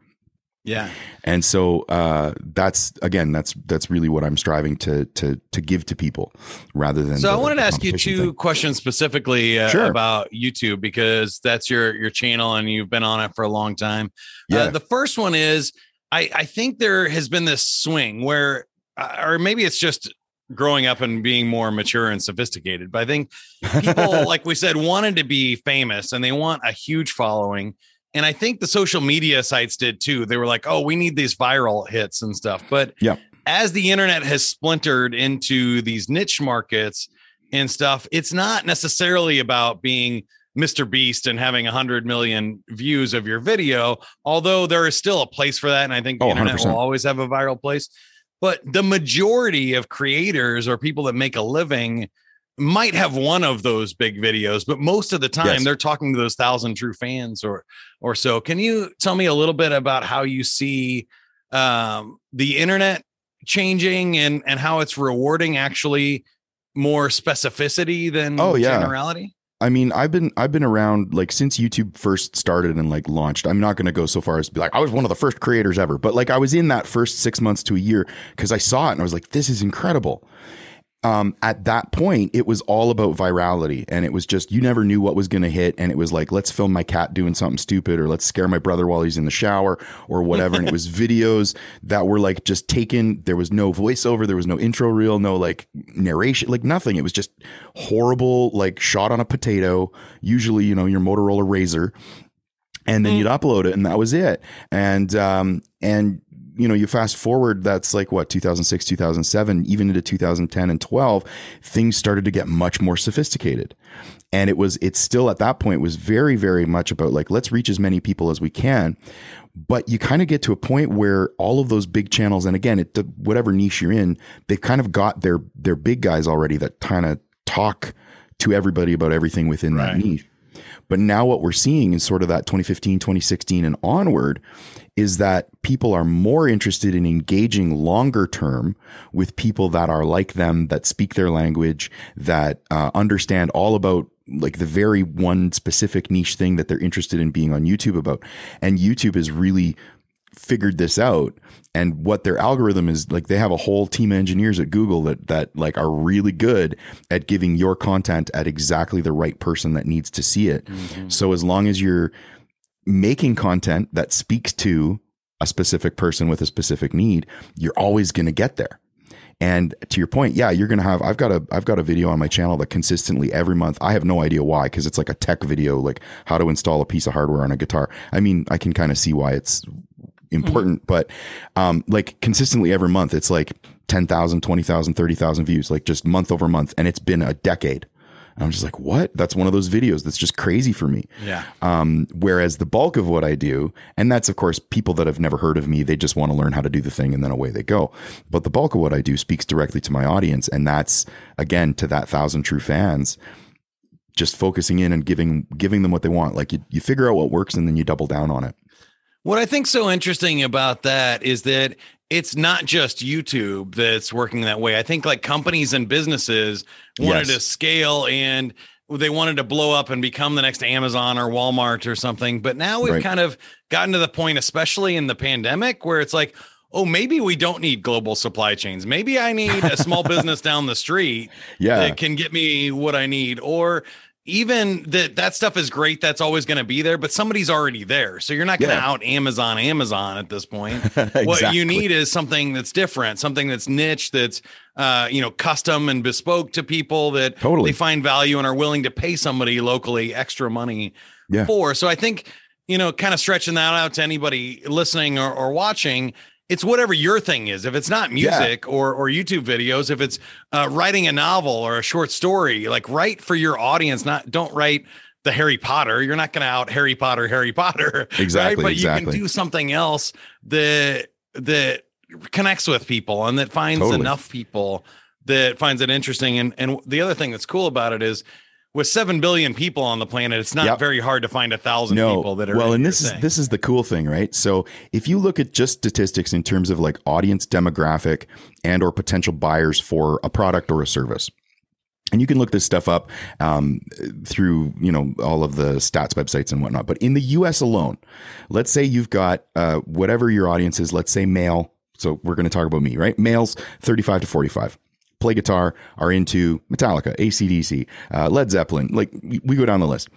Yeah. 0.64 0.88
And 1.24 1.44
so 1.44 1.80
uh, 1.90 2.32
that's 2.40 2.92
again 3.02 3.32
that's 3.32 3.52
that's 3.66 3.90
really 3.90 4.08
what 4.08 4.24
I'm 4.24 4.36
striving 4.38 4.76
to 4.78 5.04
to 5.04 5.38
to 5.52 5.60
give 5.60 5.84
to 5.86 5.96
people 5.96 6.32
rather 6.74 7.02
than. 7.02 7.18
So 7.18 7.30
I 7.30 7.32
the- 7.36 7.38
wanted 7.38 7.56
to 7.56 7.62
ask 7.62 7.84
you 7.84 7.92
two 7.92 8.16
thing. 8.18 8.34
questions 8.34 8.76
specifically 8.78 9.58
uh, 9.58 9.68
Sure. 9.68 9.84
about 9.86 10.30
YouTube 10.32 10.80
because 10.80 11.38
that's 11.44 11.68
your 11.68 11.94
your 11.94 12.08
channel 12.10 12.54
and 12.54 12.70
you've 12.70 12.88
been 12.90 13.02
on 13.04 13.20
it 13.20 13.34
for 13.34 13.44
a 13.44 13.48
long 13.48 13.76
time. 13.76 14.06
Uh, 14.50 14.56
Yeah. 14.56 14.70
the 14.70 14.80
first 14.80 15.18
one 15.18 15.34
is 15.34 15.72
I 16.10 16.30
I 16.34 16.44
think 16.44 16.78
there 16.78 17.08
has 17.10 17.28
been 17.28 17.44
this 17.44 17.66
swing 17.66 18.22
where 18.24 18.66
uh, 18.96 19.22
or 19.26 19.38
maybe 19.38 19.64
it's 19.64 19.78
just 19.78 20.14
growing 20.54 20.86
up 20.86 21.00
and 21.02 21.22
being 21.22 21.46
more 21.46 21.70
mature 21.70 22.10
and 22.10 22.22
sophisticated, 22.22 22.90
but 22.90 23.02
I 23.02 23.04
think 23.06 23.30
people 23.80 24.24
like 24.26 24.46
we 24.46 24.54
said 24.54 24.76
wanted 24.78 25.16
to 25.16 25.24
be 25.24 25.56
famous 25.56 26.12
and 26.12 26.24
they 26.24 26.32
want 26.32 26.62
a 26.64 26.72
huge 26.72 27.12
following. 27.12 27.74
And 28.14 28.24
I 28.24 28.32
think 28.32 28.60
the 28.60 28.66
social 28.66 29.00
media 29.00 29.42
sites 29.42 29.76
did 29.76 30.00
too. 30.00 30.24
They 30.24 30.36
were 30.36 30.46
like, 30.46 30.66
"Oh, 30.66 30.80
we 30.80 30.94
need 30.96 31.16
these 31.16 31.34
viral 31.34 31.88
hits 31.88 32.22
and 32.22 32.34
stuff." 32.34 32.62
But 32.70 32.94
Yeah. 33.00 33.16
as 33.46 33.72
the 33.72 33.90
internet 33.90 34.22
has 34.22 34.46
splintered 34.46 35.14
into 35.14 35.82
these 35.82 36.08
niche 36.08 36.40
markets 36.40 37.08
and 37.52 37.70
stuff, 37.70 38.06
it's 38.12 38.32
not 38.32 38.66
necessarily 38.66 39.40
about 39.40 39.82
being 39.82 40.22
Mr. 40.56 40.88
Beast 40.88 41.26
and 41.26 41.38
having 41.40 41.66
100 41.66 42.06
million 42.06 42.62
views 42.68 43.12
of 43.12 43.26
your 43.26 43.40
video, 43.40 43.96
although 44.24 44.68
there 44.68 44.86
is 44.86 44.96
still 44.96 45.20
a 45.20 45.26
place 45.26 45.58
for 45.58 45.68
that. 45.68 45.82
And 45.82 45.92
I 45.92 46.00
think 46.00 46.20
the 46.20 46.26
Oh, 46.26 46.30
internet 46.30 46.54
100%. 46.54 46.70
will 46.70 46.78
always 46.78 47.02
have 47.02 47.18
a 47.18 47.26
viral 47.26 47.60
place. 47.60 47.88
But 48.40 48.60
the 48.72 48.82
majority 48.84 49.74
of 49.74 49.88
creators 49.88 50.68
or 50.68 50.78
people 50.78 51.04
that 51.04 51.14
make 51.14 51.34
a 51.34 51.42
living 51.42 52.08
might 52.56 52.94
have 52.94 53.16
one 53.16 53.42
of 53.44 53.62
those 53.62 53.94
big 53.94 54.16
videos, 54.22 54.64
but 54.66 54.78
most 54.78 55.12
of 55.12 55.20
the 55.20 55.28
time 55.28 55.46
Yes. 55.46 55.64
they're 55.64 55.76
talking 55.76 56.12
to 56.14 56.18
those 56.20 56.34
thousand 56.36 56.74
true 56.76 56.92
fans 56.94 57.42
or 57.42 57.64
or 58.00 58.14
so. 58.14 58.40
Can 58.40 58.58
you 58.58 58.90
tell 59.00 59.14
me 59.16 59.26
a 59.26 59.34
little 59.34 59.54
bit 59.54 59.72
about 59.72 60.04
how 60.04 60.22
you 60.22 60.44
see 60.44 61.06
um, 61.52 62.18
the 62.32 62.56
internet 62.58 63.02
changing 63.46 64.16
and 64.18 64.42
and 64.46 64.58
how 64.60 64.80
it's 64.80 64.96
rewarding 64.96 65.56
actually 65.56 66.24
more 66.74 67.08
specificity 67.08 68.12
than 68.12 68.38
Oh, 68.40 68.54
yeah. 68.56 68.78
generality? 68.80 69.34
I 69.60 69.68
mean, 69.68 69.92
I've 69.92 70.10
been 70.10 70.30
I've 70.36 70.52
been 70.52 70.64
around 70.64 71.14
like 71.14 71.32
since 71.32 71.58
YouTube 71.58 71.96
first 71.96 72.36
started 72.36 72.76
and 72.76 72.90
like 72.90 73.08
launched. 73.08 73.46
I'm 73.46 73.60
not 73.60 73.76
going 73.76 73.86
to 73.86 73.92
go 73.92 74.04
so 74.06 74.20
far 74.20 74.38
as 74.38 74.48
to 74.48 74.52
be 74.54 74.60
like 74.60 74.74
I 74.74 74.80
was 74.80 74.90
one 74.90 75.04
of 75.04 75.08
the 75.08 75.14
first 75.14 75.40
creators 75.40 75.78
ever, 75.78 75.96
but 75.96 76.14
like 76.14 76.28
I 76.30 76.38
was 76.38 76.52
in 76.54 76.68
that 76.68 76.86
first 76.86 77.20
six 77.20 77.40
months 77.40 77.62
to 77.64 77.76
a 77.76 77.78
year 77.78 78.06
because 78.30 78.52
I 78.52 78.58
saw 78.58 78.88
it 78.88 78.92
and 78.92 79.00
I 79.00 79.04
was 79.04 79.12
like, 79.14 79.28
this 79.30 79.48
is 79.48 79.62
incredible. 79.62 80.26
Um, 81.04 81.36
at 81.42 81.64
that 81.66 81.92
point, 81.92 82.30
it 82.32 82.46
was 82.46 82.62
all 82.62 82.90
about 82.90 83.14
virality, 83.14 83.84
and 83.88 84.06
it 84.06 84.12
was 84.12 84.24
just 84.24 84.50
you 84.50 84.62
never 84.62 84.84
knew 84.84 85.00
what 85.02 85.14
was 85.14 85.28
going 85.28 85.42
to 85.42 85.50
hit, 85.50 85.74
and 85.76 85.92
it 85.92 85.98
was 85.98 86.12
like 86.12 86.32
let's 86.32 86.50
film 86.50 86.72
my 86.72 86.82
cat 86.82 87.12
doing 87.12 87.34
something 87.34 87.58
stupid, 87.58 88.00
or 88.00 88.08
let's 88.08 88.24
scare 88.24 88.48
my 88.48 88.58
brother 88.58 88.86
while 88.86 89.02
he's 89.02 89.18
in 89.18 89.26
the 89.26 89.30
shower, 89.30 89.78
or 90.08 90.22
whatever. 90.22 90.56
and 90.56 90.66
it 90.66 90.72
was 90.72 90.88
videos 91.04 91.54
that 91.82 92.06
were 92.06 92.18
like 92.18 92.44
just 92.44 92.68
taken. 92.68 93.22
There 93.24 93.36
was 93.36 93.52
no 93.52 93.72
voiceover, 93.72 94.26
there 94.26 94.36
was 94.36 94.46
no 94.46 94.58
intro 94.58 94.88
reel, 94.88 95.18
no 95.18 95.36
like 95.36 95.68
narration, 95.74 96.48
like 96.48 96.64
nothing. 96.64 96.96
It 96.96 97.02
was 97.02 97.12
just 97.12 97.30
horrible, 97.76 98.50
like 98.50 98.80
shot 98.80 99.12
on 99.12 99.20
a 99.20 99.26
potato. 99.26 99.92
Usually, 100.22 100.64
you 100.64 100.74
know, 100.74 100.86
your 100.86 101.00
Motorola 101.00 101.46
RAZR, 101.46 101.92
and 102.86 103.04
then 103.04 103.16
you'd 103.16 103.26
upload 103.26 103.64
it 103.64 103.72
and 103.72 103.86
that 103.86 103.98
was 103.98 104.12
it 104.12 104.42
and 104.70 105.14
um 105.14 105.62
and 105.80 106.20
you 106.56 106.68
know 106.68 106.74
you 106.74 106.86
fast 106.86 107.16
forward 107.16 107.64
that's 107.64 107.94
like 107.94 108.12
what 108.12 108.28
2006 108.28 108.84
2007 108.84 109.64
even 109.66 109.88
into 109.88 110.02
2010 110.02 110.70
and 110.70 110.80
12 110.80 111.24
things 111.62 111.96
started 111.96 112.24
to 112.24 112.30
get 112.30 112.46
much 112.46 112.80
more 112.80 112.96
sophisticated. 112.96 113.74
And 114.32 114.50
it 114.50 114.56
was 114.56 114.76
it's 114.80 114.98
still 114.98 115.30
at 115.30 115.38
that 115.38 115.60
point 115.60 115.80
was 115.80 115.96
very 115.96 116.36
very 116.36 116.66
much 116.66 116.90
about 116.90 117.12
like 117.12 117.30
let's 117.30 117.52
reach 117.52 117.68
as 117.68 117.78
many 117.78 118.00
people 118.00 118.30
as 118.30 118.40
we 118.40 118.50
can. 118.50 118.96
But 119.56 119.88
you 119.88 119.98
kind 119.98 120.20
of 120.20 120.26
get 120.26 120.42
to 120.42 120.52
a 120.52 120.56
point 120.56 120.90
where 120.90 121.30
all 121.38 121.60
of 121.60 121.68
those 121.68 121.86
big 121.86 122.10
channels 122.10 122.44
and 122.46 122.56
again 122.56 122.78
it 122.78 122.96
whatever 123.16 123.52
niche 123.52 123.80
you're 123.80 123.92
in 123.92 124.18
they've 124.48 124.60
kind 124.60 124.80
of 124.80 124.92
got 124.92 125.20
their 125.20 125.40
their 125.54 125.76
big 125.76 126.00
guys 126.00 126.26
already 126.26 126.56
that 126.56 126.80
kind 126.80 127.06
of 127.06 127.20
talk 127.46 127.94
to 128.38 128.52
everybody 128.52 128.92
about 128.92 129.12
everything 129.12 129.46
within 129.46 129.76
that 129.76 129.96
niche 129.98 130.26
but 130.88 130.98
now 130.98 131.24
what 131.24 131.40
we're 131.40 131.52
seeing 131.52 131.92
in 131.92 132.00
sort 132.00 132.22
of 132.22 132.28
that 132.28 132.46
2015, 132.46 132.98
2016 132.98 133.64
and 133.64 133.76
onward 133.82 134.40
is 134.96 135.18
that 135.18 135.48
people 135.62 135.92
are 135.92 136.04
more 136.04 136.48
interested 136.48 136.94
in 136.94 137.04
engaging 137.04 137.74
longer 137.74 138.26
term 138.26 138.76
with 139.12 139.34
people 139.36 139.68
that 139.68 139.90
are 139.90 140.04
like 140.04 140.34
them, 140.34 140.68
that 140.68 140.86
speak 140.86 141.14
their 141.14 141.30
language, 141.30 141.90
that 142.16 142.60
uh, 142.70 142.90
understand 142.94 143.50
all 143.50 143.74
about 143.74 144.06
like 144.28 144.58
the 144.58 144.64
very 144.64 145.02
one 145.02 145.52
specific 145.52 146.10
niche 146.10 146.36
thing 146.36 146.56
that 146.56 146.68
they're 146.68 146.78
interested 146.78 147.20
in 147.20 147.30
being 147.30 147.52
on 147.52 147.64
YouTube 147.64 147.96
about. 147.96 148.22
And 148.62 148.78
YouTube 148.78 149.16
is 149.16 149.30
really 149.30 149.76
figured 150.36 150.78
this 150.78 150.98
out 150.98 151.38
and 151.74 152.04
what 152.04 152.24
their 152.24 152.38
algorithm 152.38 152.88
is 152.88 153.10
like 153.10 153.26
they 153.26 153.36
have 153.36 153.50
a 153.50 153.56
whole 153.56 153.86
team 153.86 154.12
of 154.12 154.18
engineers 154.18 154.60
at 154.60 154.70
Google 154.70 155.02
that 155.02 155.26
that 155.26 155.54
like 155.56 155.76
are 155.76 155.90
really 155.90 156.32
good 156.32 156.76
at 157.10 157.26
giving 157.26 157.56
your 157.56 157.74
content 157.74 158.30
at 158.32 158.46
exactly 158.46 159.00
the 159.00 159.12
right 159.12 159.38
person 159.38 159.74
that 159.74 159.86
needs 159.86 160.10
to 160.12 160.22
see 160.22 160.48
it. 160.48 160.64
Mm-hmm. 160.66 161.08
So 161.08 161.32
as 161.32 161.42
long 161.42 161.66
as 161.66 161.80
you're 161.80 162.12
making 162.86 163.34
content 163.34 163.88
that 163.92 164.12
speaks 164.12 164.52
to 164.52 165.00
a 165.40 165.46
specific 165.46 165.96
person 165.96 166.28
with 166.28 166.40
a 166.40 166.46
specific 166.46 166.94
need, 166.94 167.26
you're 167.56 167.76
always 167.76 168.12
going 168.12 168.26
to 168.26 168.32
get 168.32 168.56
there. 168.56 168.80
And 169.40 169.74
to 169.88 169.98
your 169.98 170.06
point, 170.06 170.34
yeah, 170.34 170.50
you're 170.50 170.68
going 170.68 170.78
to 170.78 170.84
have 170.84 171.02
I've 171.02 171.16
got 171.16 171.32
a 171.32 171.44
I've 171.50 171.64
got 171.64 171.80
a 171.80 171.82
video 171.82 172.08
on 172.08 172.20
my 172.20 172.28
channel 172.28 172.56
that 172.58 172.70
consistently 172.70 173.32
every 173.32 173.56
month. 173.56 173.78
I 173.80 173.92
have 173.92 174.04
no 174.04 174.22
idea 174.22 174.44
why 174.44 174.68
cuz 174.68 174.86
it's 174.86 174.96
like 174.96 175.08
a 175.08 175.14
tech 175.14 175.42
video 175.42 175.78
like 175.78 176.00
how 176.26 176.38
to 176.38 176.48
install 176.48 176.80
a 176.80 176.86
piece 176.86 177.08
of 177.08 177.14
hardware 177.14 177.42
on 177.42 177.50
a 177.50 177.56
guitar. 177.56 177.90
I 178.12 178.20
mean, 178.20 178.46
I 178.48 178.58
can 178.58 178.72
kind 178.72 178.92
of 178.92 178.98
see 178.98 179.12
why 179.12 179.32
it's 179.32 179.62
important, 180.34 180.86
but 180.86 181.10
um 181.56 181.84
like 181.88 182.20
consistently 182.20 182.72
every 182.72 182.88
month 182.88 183.14
it's 183.14 183.30
like 183.30 183.52
10,000, 183.88 184.42
20,000, 184.42 184.94
30,000 184.94 185.44
views 185.44 185.70
like 185.70 185.84
just 185.84 186.06
month 186.06 186.32
over 186.32 186.48
month 186.48 186.74
and 186.76 186.88
it's 186.88 186.98
been 186.98 187.22
a 187.22 187.34
decade. 187.34 187.86
And 188.36 188.42
I'm 188.42 188.50
just 188.50 188.64
like, 188.64 188.80
"What? 188.80 189.16
That's 189.16 189.36
one 189.36 189.46
of 189.46 189.52
those 189.52 189.68
videos 189.68 190.02
that's 190.02 190.16
just 190.16 190.36
crazy 190.36 190.72
for 190.72 190.88
me." 190.88 191.04
Yeah. 191.24 191.44
Um, 191.62 192.08
whereas 192.12 192.56
the 192.56 192.66
bulk 192.66 192.96
of 192.96 193.06
what 193.06 193.22
I 193.22 193.36
do, 193.36 193.72
and 193.96 194.10
that's 194.10 194.28
of 194.28 194.36
course 194.36 194.58
people 194.58 194.92
that 194.94 195.06
have 195.06 195.20
never 195.20 195.36
heard 195.36 195.56
of 195.56 195.68
me, 195.68 195.82
they 195.82 195.96
just 195.96 196.16
want 196.16 196.32
to 196.32 196.36
learn 196.36 196.52
how 196.52 196.60
to 196.60 196.68
do 196.68 196.80
the 196.80 196.90
thing 196.90 197.14
and 197.14 197.22
then 197.22 197.30
away 197.30 197.50
they 197.50 197.62
go. 197.62 197.92
But 198.28 198.42
the 198.42 198.50
bulk 198.50 198.74
of 198.74 198.80
what 198.80 198.92
I 198.92 199.02
do 199.02 199.16
speaks 199.16 199.44
directly 199.44 199.80
to 199.82 199.92
my 199.92 200.04
audience. 200.04 200.48
And 200.48 200.66
that's 200.66 201.06
again 201.38 201.74
to 201.74 201.86
that 201.88 202.08
thousand 202.08 202.42
true 202.42 202.60
fans, 202.60 203.18
just 204.16 204.36
focusing 204.36 204.80
in 204.80 204.92
and 204.92 205.06
giving 205.06 205.46
giving 205.56 205.82
them 205.82 205.92
what 205.92 206.02
they 206.02 206.08
want. 206.08 206.34
Like 206.34 206.52
you, 206.52 206.64
you 206.70 206.80
figure 206.80 207.08
out 207.08 207.14
what 207.14 207.30
works 207.30 207.54
and 207.54 207.68
then 207.68 207.76
you 207.76 207.84
double 207.84 208.08
down 208.08 208.32
on 208.32 208.42
it. 208.42 208.56
What 209.24 209.38
I 209.38 209.46
think 209.46 209.66
so 209.66 209.90
interesting 209.90 210.42
about 210.42 210.82
that 210.82 211.22
is 211.22 211.42
that 211.42 211.76
it's 212.10 212.36
not 212.36 212.66
just 212.66 212.98
YouTube 213.04 213.74
that's 213.74 214.12
working 214.12 214.42
that 214.42 214.60
way. 214.60 214.78
I 214.78 214.82
think 214.82 215.04
like 215.06 215.22
companies 215.22 215.72
and 215.72 215.88
businesses 215.88 216.64
wanted 217.00 217.26
Yes. 217.28 217.34
to 217.36 217.40
scale 217.40 218.06
and 218.08 218.52
they 218.90 219.08
wanted 219.08 219.38
to 219.38 219.44
blow 219.44 219.72
up 219.72 219.88
and 219.88 220.02
become 220.02 220.34
the 220.34 220.42
next 220.42 220.62
Amazon 220.62 221.16
or 221.18 221.30
Walmart 221.30 221.86
or 221.86 221.96
something. 221.96 222.40
But 222.40 222.58
now 222.58 222.82
we've 222.82 222.92
Right. 222.92 223.02
kind 223.02 223.18
of 223.18 223.38
gotten 223.70 223.92
to 223.94 223.98
the 223.98 224.08
point, 224.08 224.36
especially 224.36 224.94
in 224.94 225.06
the 225.06 225.14
pandemic, 225.14 225.86
where 225.86 226.00
it's 226.00 226.12
like, 226.12 226.36
oh, 226.70 226.84
maybe 226.84 227.18
we 227.18 227.34
don't 227.34 227.62
need 227.62 227.80
global 227.82 228.14
supply 228.14 228.54
chains. 228.54 228.84
Maybe 228.86 229.18
I 229.18 229.32
need 229.32 229.64
a 229.64 229.76
small 229.78 230.02
business 230.02 230.42
down 230.42 230.66
the 230.66 230.74
street 230.76 231.30
Yeah. 231.58 231.78
that 231.78 231.96
can 231.96 232.14
get 232.14 232.30
me 232.32 232.70
what 232.70 232.94
I 232.94 233.06
need. 233.06 233.40
Or 233.40 233.84
even 234.26 234.82
that 234.84 235.16
that 235.16 235.34
stuff 235.34 235.56
is 235.56 235.68
great 235.68 236.00
that's 236.00 236.20
always 236.20 236.46
going 236.46 236.56
to 236.56 236.64
be 236.64 236.80
there 236.80 236.96
but 236.96 237.12
somebody's 237.12 237.50
already 237.50 237.84
there 237.84 238.18
so 238.20 238.32
you're 238.32 238.46
not 238.46 238.58
going 238.58 238.70
to 238.70 238.76
Yeah. 238.76 238.86
out 238.90 239.02
amazon 239.04 239.58
amazon 239.58 240.16
at 240.16 240.30
this 240.30 240.46
point 240.46 240.82
what 241.26 241.52
you 241.52 241.64
need 241.66 241.90
is 241.90 242.10
something 242.10 242.54
that's 242.54 242.72
different 242.72 243.18
something 243.18 243.48
that's 243.48 243.68
niche 243.68 244.12
that's 244.12 244.40
uh 244.76 245.08
you 245.10 245.20
know 245.20 245.30
custom 245.30 245.90
and 245.90 246.02
bespoke 246.02 246.52
to 246.52 246.62
people 246.62 247.10
that 247.12 247.38
Totally. 247.38 247.70
they 247.70 247.74
find 247.76 248.02
value 248.02 248.38
and 248.38 248.46
are 248.46 248.54
willing 248.54 248.82
to 248.84 248.90
pay 248.90 249.14
somebody 249.16 249.60
locally 249.60 250.14
extra 250.14 250.50
money 250.50 250.94
Yeah. 251.28 251.44
for 251.44 251.74
so 251.74 251.86
i 251.86 251.94
think 251.94 252.32
you 252.66 252.78
know 252.78 252.92
kind 252.92 253.12
of 253.12 253.20
stretching 253.20 253.54
that 253.54 253.74
out 253.74 253.92
to 253.94 254.02
anybody 254.02 254.62
listening 254.66 255.18
or, 255.18 255.30
or 255.34 255.52
watching 255.52 256.14
it's 256.48 256.62
whatever 256.64 256.92
your 256.92 257.20
thing 257.20 257.48
is. 257.48 257.64
If 257.64 257.74
it's 257.74 257.88
not 257.88 258.10
Yeah. 258.10 258.38
music 258.38 258.68
or 258.68 258.92
or 258.94 259.08
YouTube 259.08 259.44
videos, 259.44 259.90
if 259.90 260.00
it's 260.00 260.18
uh, 260.52 260.68
writing 260.70 261.06
a 261.06 261.12
novel 261.12 261.52
or 261.52 261.78
a 261.78 261.82
short 261.82 262.10
story, 262.10 262.68
like 262.68 262.88
write 262.88 263.20
for 263.22 263.34
your 263.34 263.58
audience. 263.58 264.04
Not 264.04 264.30
don't 264.30 264.52
write 264.54 264.84
the 265.24 265.32
Harry 265.32 265.56
Potter. 265.56 266.02
You're 266.02 266.16
not 266.16 266.32
going 266.34 266.42
to 266.42 266.46
out 266.48 266.68
Harry 266.70 266.94
Potter, 266.94 267.26
Harry 267.28 267.52
Potter, 267.52 268.08
Exactly, 268.18 268.62
Right? 268.62 268.70
But 268.70 268.76
you 268.76 268.88
can 268.88 269.10
do 269.10 269.26
something 269.28 269.72
else 269.72 270.12
that 270.44 271.08
that 271.32 271.84
connects 272.30 272.68
with 272.68 272.86
people 272.86 273.26
and 273.26 273.38
that 273.38 273.50
finds 273.50 273.80
Totally. 273.80 274.00
enough 274.00 274.28
people 274.28 274.84
that 275.24 275.58
finds 275.58 275.80
it 275.80 275.88
interesting. 275.90 276.38
And 276.38 276.54
and 276.58 276.78
the 276.86 277.00
other 277.00 277.14
thing 277.14 277.30
that's 277.30 277.46
cool 277.46 277.66
about 277.66 277.92
it 277.92 278.02
is. 278.02 278.22
With 278.74 278.88
seven 278.88 279.20
billion 279.20 279.54
people 279.54 279.84
on 279.84 280.00
the 280.00 280.06
planet, 280.06 280.40
it's 280.40 280.52
not 280.52 280.66
Yep. 280.66 280.78
very 280.80 280.98
hard 280.98 281.22
to 281.22 281.28
find 281.28 281.52
a 281.52 281.58
thousand 281.58 281.96
no. 281.96 282.16
people 282.16 282.34
that 282.36 282.50
are 282.50 282.56
well, 282.56 282.72
and 282.72 282.84
this 282.84 283.00
is 283.00 283.12
thing. 283.12 283.20
this 283.20 283.38
is 283.38 283.48
the 283.50 283.58
cool 283.58 283.84
thing, 283.84 284.06
right? 284.06 284.34
So 284.34 284.66
if 284.92 285.06
you 285.06 285.18
look 285.20 285.38
at 285.38 285.52
just 285.52 285.74
statistics 285.74 286.32
in 286.32 286.42
terms 286.42 286.70
of 286.70 286.80
like 286.80 286.98
audience 287.06 287.46
demographic 287.46 288.24
and 288.64 288.82
or 288.82 288.90
potential 288.90 289.32
buyers 289.32 289.78
for 289.78 290.18
a 290.24 290.28
product 290.30 290.72
or 290.72 290.82
a 290.82 290.86
service. 290.88 291.30
And 292.12 292.20
you 292.20 292.26
can 292.26 292.38
look 292.38 292.50
this 292.50 292.64
stuff 292.64 292.86
up 292.86 293.10
um, 293.40 293.80
through, 294.24 294.74
you 294.78 294.92
know, 294.92 295.14
all 295.20 295.42
of 295.42 295.56
the 295.56 295.76
stats 295.76 296.10
websites 296.14 296.52
and 296.52 296.60
whatnot. 296.62 296.86
But 296.86 296.98
in 296.98 297.14
the 297.14 297.20
U.S. 297.20 297.60
alone, 297.60 297.96
let's 298.50 298.70
say 298.70 298.84
you've 298.84 299.08
got 299.10 299.44
uh, 299.56 299.76
whatever 299.80 300.30
your 300.30 300.48
audience 300.48 300.78
is. 300.78 300.92
Let's 300.92 301.10
say 301.10 301.26
male. 301.26 301.72
So 301.96 302.20
we're 302.22 302.34
going 302.34 302.44
to 302.44 302.50
talk 302.50 302.66
about 302.66 302.82
me, 302.82 302.96
right? 302.96 303.18
Males, 303.18 303.56
thirty-five 303.80 304.20
to 304.20 304.26
forty-five. 304.26 304.78
Play 305.24 305.32
guitar, 305.34 305.74
are 305.96 306.12
into 306.12 306.60
Metallica, 306.70 307.16
ACDC, 307.16 307.86
uh, 308.12 308.28
Led 308.28 308.50
Zeppelin. 308.50 308.88
Like 308.92 309.10
we 309.42 309.56
go 309.56 309.64
down 309.64 309.80
the 309.80 309.86
list 309.86 310.08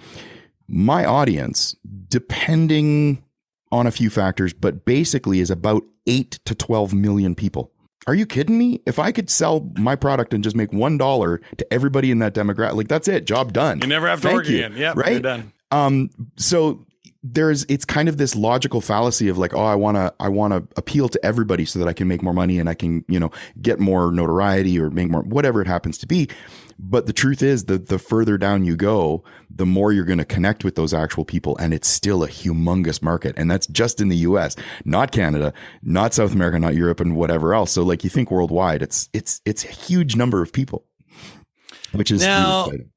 my 0.70 1.06
audience, 1.06 1.78
depending 2.10 3.24
on 3.72 3.88
a 3.88 3.91
few 3.91 4.10
factors, 4.10 4.52
but 4.54 4.84
basically 4.84 5.39
is 5.39 5.50
about 5.50 5.84
eight 6.08 6.39
to 6.46 6.54
12 6.54 6.93
million 6.93 7.36
people. 7.36 7.72
Are 8.06 8.13
you 8.13 8.26
kidding 8.26 8.58
me? 8.58 8.82
If 8.86 9.00
I 9.00 9.12
could 9.13 9.30
sell 9.30 9.72
my 9.78 9.96
product 9.96 10.34
and 10.34 10.43
just 10.43 10.56
make 10.58 10.72
$1 10.72 11.39
to 11.58 11.74
everybody 11.74 12.12
in 12.12 12.20
that 12.20 12.34
demographic, 12.34 12.74
like 12.76 12.88
that's 12.89 13.08
it, 13.08 13.26
job 13.26 13.54
done. 13.54 13.80
you 13.82 13.88
never 13.88 14.08
have 14.10 14.20
to 14.22 14.28
Thank 14.28 14.36
work 14.39 14.48
you. 14.50 14.58
again. 14.58 14.74
Yeah, 14.76 14.93
Right? 14.96 15.12
you're 15.13 15.20
done. 15.22 15.54
Um, 15.72 16.10
so 16.38 16.86
there's 17.23 17.65
it's 17.69 17.86
kind 17.86 18.08
of 18.10 18.17
this 18.17 18.36
logical 18.36 18.82
fallacy 18.82 19.27
of 19.27 19.38
like, 19.38 19.53
oh, 19.53 19.63
I 19.63 19.75
wanna 19.75 20.13
I 20.19 20.30
wanna 20.30 20.63
appeal 20.75 21.10
to 21.10 21.25
everybody 21.25 21.65
so 21.65 21.80
that 21.80 21.88
I 21.88 21.93
can 21.93 22.08
make 22.08 22.21
more 22.21 22.34
money 22.34 22.60
and 22.60 22.69
I 22.69 22.73
can, 22.73 23.03
you 23.08 23.19
know, 23.19 23.32
get 23.62 23.80
more 23.80 24.12
notoriety 24.12 24.80
or 24.80 24.89
make 24.89 25.10
more 25.10 25.21
whatever 25.21 25.62
it 25.62 25.67
happens 25.67 25.97
to 25.99 26.08
be. 26.08 26.30
But 26.80 27.08
the 27.08 27.13
truth 27.13 27.41
is 27.41 27.65
that 27.65 27.88
the 27.88 27.97
further 27.97 28.38
down 28.38 28.63
you 28.63 28.75
go, 28.75 29.23
the 29.49 29.65
more 29.65 29.91
you're 29.91 30.06
going 30.06 30.19
to 30.19 30.25
connect 30.25 30.63
with 30.63 30.75
those 30.75 30.93
actual 30.93 31.25
people. 31.25 31.58
And 31.58 31.73
it's 31.73 31.88
still 31.88 32.23
a 32.23 32.27
humongous 32.27 33.01
market. 33.01 33.34
And 33.36 33.49
that's 33.49 33.65
just 33.67 33.99
in 33.99 34.10
the 34.10 34.17
US, 34.17 34.56
not 34.86 35.12
Canada, 35.12 35.53
not 35.82 36.13
South 36.13 36.34
America, 36.34 36.60
not 36.60 36.75
Europe 36.75 36.99
and 36.99 37.15
whatever 37.15 37.56
else. 37.56 37.71
So 37.71 37.82
like 37.82 38.03
you 38.03 38.12
think 38.12 38.30
worldwide, 38.30 38.84
it's, 38.84 39.10
it's, 39.12 39.41
it's 39.43 39.65
a 39.65 39.69
huge 39.69 40.15
number 40.15 40.43
of 40.43 40.53
people, 40.53 40.86
which 41.93 42.12
is 42.12 42.21
Now- 42.21 42.65
exciting. 42.65 42.91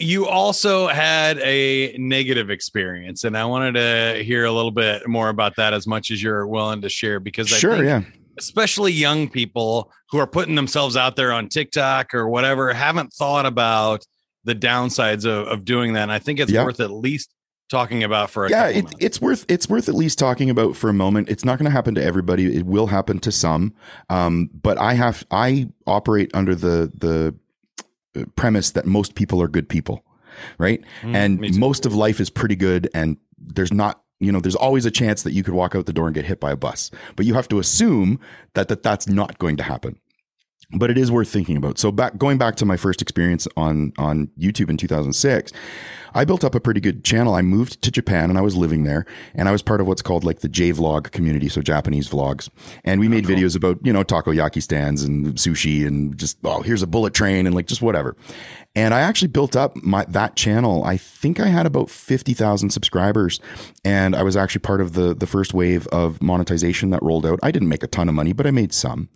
You 0.00 0.26
also 0.26 0.86
had 0.86 1.38
a 1.40 1.96
negative 1.98 2.50
experience 2.50 3.24
and 3.24 3.36
i 3.36 3.44
wanted 3.44 3.72
to 3.72 4.22
hear 4.22 4.44
a 4.44 4.52
little 4.52 4.70
bit 4.70 5.06
more 5.08 5.28
about 5.28 5.56
that 5.56 5.74
as 5.74 5.86
much 5.86 6.10
as 6.10 6.22
you're 6.22 6.46
willing 6.46 6.80
to 6.80 6.88
share 6.88 7.18
because 7.20 7.52
I 7.52 7.56
Sure. 7.56 7.84
Yeah. 7.84 8.02
especially 8.38 8.92
young 8.92 9.28
people 9.28 9.90
who 10.10 10.18
are 10.18 10.26
putting 10.26 10.54
themselves 10.54 10.96
out 10.96 11.16
there 11.16 11.32
on 11.32 11.48
tiktok 11.48 12.14
or 12.14 12.28
whatever 12.28 12.72
haven't 12.72 13.12
thought 13.12 13.44
about 13.46 14.04
the 14.44 14.54
downsides 14.54 15.24
of, 15.26 15.48
of 15.48 15.64
doing 15.64 15.94
that 15.94 16.02
and 16.04 16.12
i 16.12 16.18
think 16.18 16.38
it's 16.38 16.52
Yeah. 16.52 16.64
worth 16.64 16.80
at 16.80 16.90
least 16.92 17.34
talking 17.68 18.02
about 18.04 18.30
for 18.30 18.46
a 18.46 18.50
yeah 18.50 18.68
it, 18.68 18.86
it's 18.98 19.20
worth 19.20 19.44
it's 19.48 19.68
worth 19.68 19.88
at 19.90 19.94
least 19.94 20.18
talking 20.18 20.48
about 20.48 20.74
for 20.76 20.88
a 20.88 20.94
moment 20.94 21.28
it's 21.28 21.44
not 21.44 21.58
going 21.58 21.64
to 21.66 21.70
happen 21.70 21.94
to 21.96 22.02
everybody 22.02 22.56
it 22.56 22.64
will 22.64 22.86
happen 22.86 23.18
to 23.18 23.30
some 23.32 23.74
um, 24.08 24.48
but 24.62 24.78
i 24.78 24.94
have 24.94 25.24
i 25.30 25.68
operate 25.86 26.30
under 26.34 26.54
the 26.54 26.90
the 26.96 27.34
premise 28.36 28.70
that 28.72 28.86
most 28.86 29.14
people 29.14 29.42
are 29.42 29.48
good 29.48 29.68
people 29.68 30.04
right? 30.58 30.82
Mm, 31.02 31.16
and 31.16 31.58
most 31.58 31.86
of 31.86 31.94
life 31.94 32.20
is 32.20 32.30
pretty 32.30 32.56
good 32.56 32.88
and 32.94 33.16
there's 33.36 33.72
not 33.72 34.02
you 34.20 34.32
know 34.32 34.40
there's 34.40 34.56
always 34.56 34.84
a 34.84 34.90
chance 34.90 35.22
that 35.22 35.32
you 35.32 35.42
could 35.42 35.54
walk 35.54 35.74
out 35.74 35.86
the 35.86 35.92
door 35.92 36.06
and 36.06 36.14
get 36.14 36.24
hit 36.24 36.40
by 36.40 36.50
a 36.50 36.56
bus. 36.56 36.90
But 37.16 37.26
you 37.26 37.34
have 37.34 37.48
to 37.48 37.58
assume 37.58 38.20
that, 38.54 38.68
that 38.68 38.82
that's 38.82 39.06
not 39.06 39.38
going 39.38 39.56
to 39.58 39.62
happen. 39.62 39.98
But 40.72 40.90
it 40.90 40.98
is 40.98 41.10
worth 41.10 41.28
thinking 41.28 41.56
about. 41.56 41.78
So 41.78 41.90
back 41.90 42.18
going 42.18 42.36
back 42.36 42.56
to 42.56 42.66
my 42.66 42.76
first 42.76 43.00
experience 43.00 43.46
on 43.56 43.92
on 43.96 44.28
YouTube 44.38 44.70
in 44.70 44.76
2006, 44.76 45.52
I 46.14 46.24
built 46.24 46.44
up 46.44 46.54
a 46.54 46.60
pretty 46.60 46.80
good 46.80 47.04
channel. 47.04 47.34
I 47.34 47.42
moved 47.42 47.82
to 47.82 47.90
Japan 47.90 48.30
and 48.30 48.38
I 48.38 48.42
was 48.42 48.56
living 48.56 48.84
there 48.84 49.06
and 49.34 49.48
I 49.48 49.52
was 49.52 49.62
part 49.62 49.80
of 49.80 49.86
what's 49.86 50.02
called 50.02 50.24
like 50.24 50.40
the 50.40 50.48
J 50.48 50.72
vlog 50.72 51.10
community, 51.10 51.48
so 51.48 51.60
Japanese 51.60 52.08
vlogs. 52.08 52.48
And 52.84 53.00
we 53.00 53.08
made 53.08 53.24
videos 53.24 53.56
about, 53.56 53.78
you 53.84 53.92
know, 53.92 54.04
takoyaki 54.04 54.62
stands 54.62 55.02
and 55.02 55.34
sushi 55.34 55.86
and 55.86 56.16
just 56.16 56.38
oh, 56.44 56.62
here's 56.62 56.82
a 56.82 56.86
bullet 56.86 57.14
train 57.14 57.46
and 57.46 57.54
like 57.54 57.66
just 57.66 57.82
whatever. 57.82 58.16
And 58.74 58.94
I 58.94 59.00
actually 59.00 59.28
built 59.28 59.56
up 59.56 59.76
my 59.76 60.04
that 60.08 60.36
channel. 60.36 60.84
I 60.84 60.96
think 60.96 61.40
I 61.40 61.48
had 61.48 61.66
about 61.66 61.90
50,000 61.90 62.70
subscribers 62.70 63.40
and 63.84 64.14
I 64.14 64.22
was 64.22 64.36
actually 64.36 64.60
part 64.60 64.80
of 64.80 64.92
the 64.92 65.14
the 65.14 65.26
first 65.26 65.54
wave 65.54 65.86
of 65.88 66.22
monetization 66.22 66.90
that 66.90 67.02
rolled 67.02 67.26
out. 67.26 67.40
I 67.42 67.50
didn't 67.50 67.68
make 67.68 67.82
a 67.82 67.88
ton 67.88 68.08
of 68.08 68.14
money, 68.14 68.32
but 68.32 68.46
I 68.46 68.50
made 68.50 68.72
some. 68.72 69.08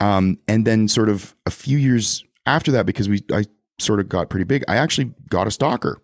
Um, 0.00 0.38
and 0.48 0.66
then 0.66 0.88
sort 0.88 1.08
of 1.08 1.34
a 1.46 1.50
few 1.50 1.78
years 1.78 2.24
after 2.46 2.72
that, 2.72 2.86
because 2.86 3.08
we 3.08 3.22
I 3.32 3.44
sort 3.78 4.00
of 4.00 4.08
got 4.08 4.30
pretty 4.30 4.44
big, 4.44 4.64
I 4.68 4.76
actually 4.76 5.12
got 5.28 5.46
a 5.46 5.50
stalker 5.50 6.00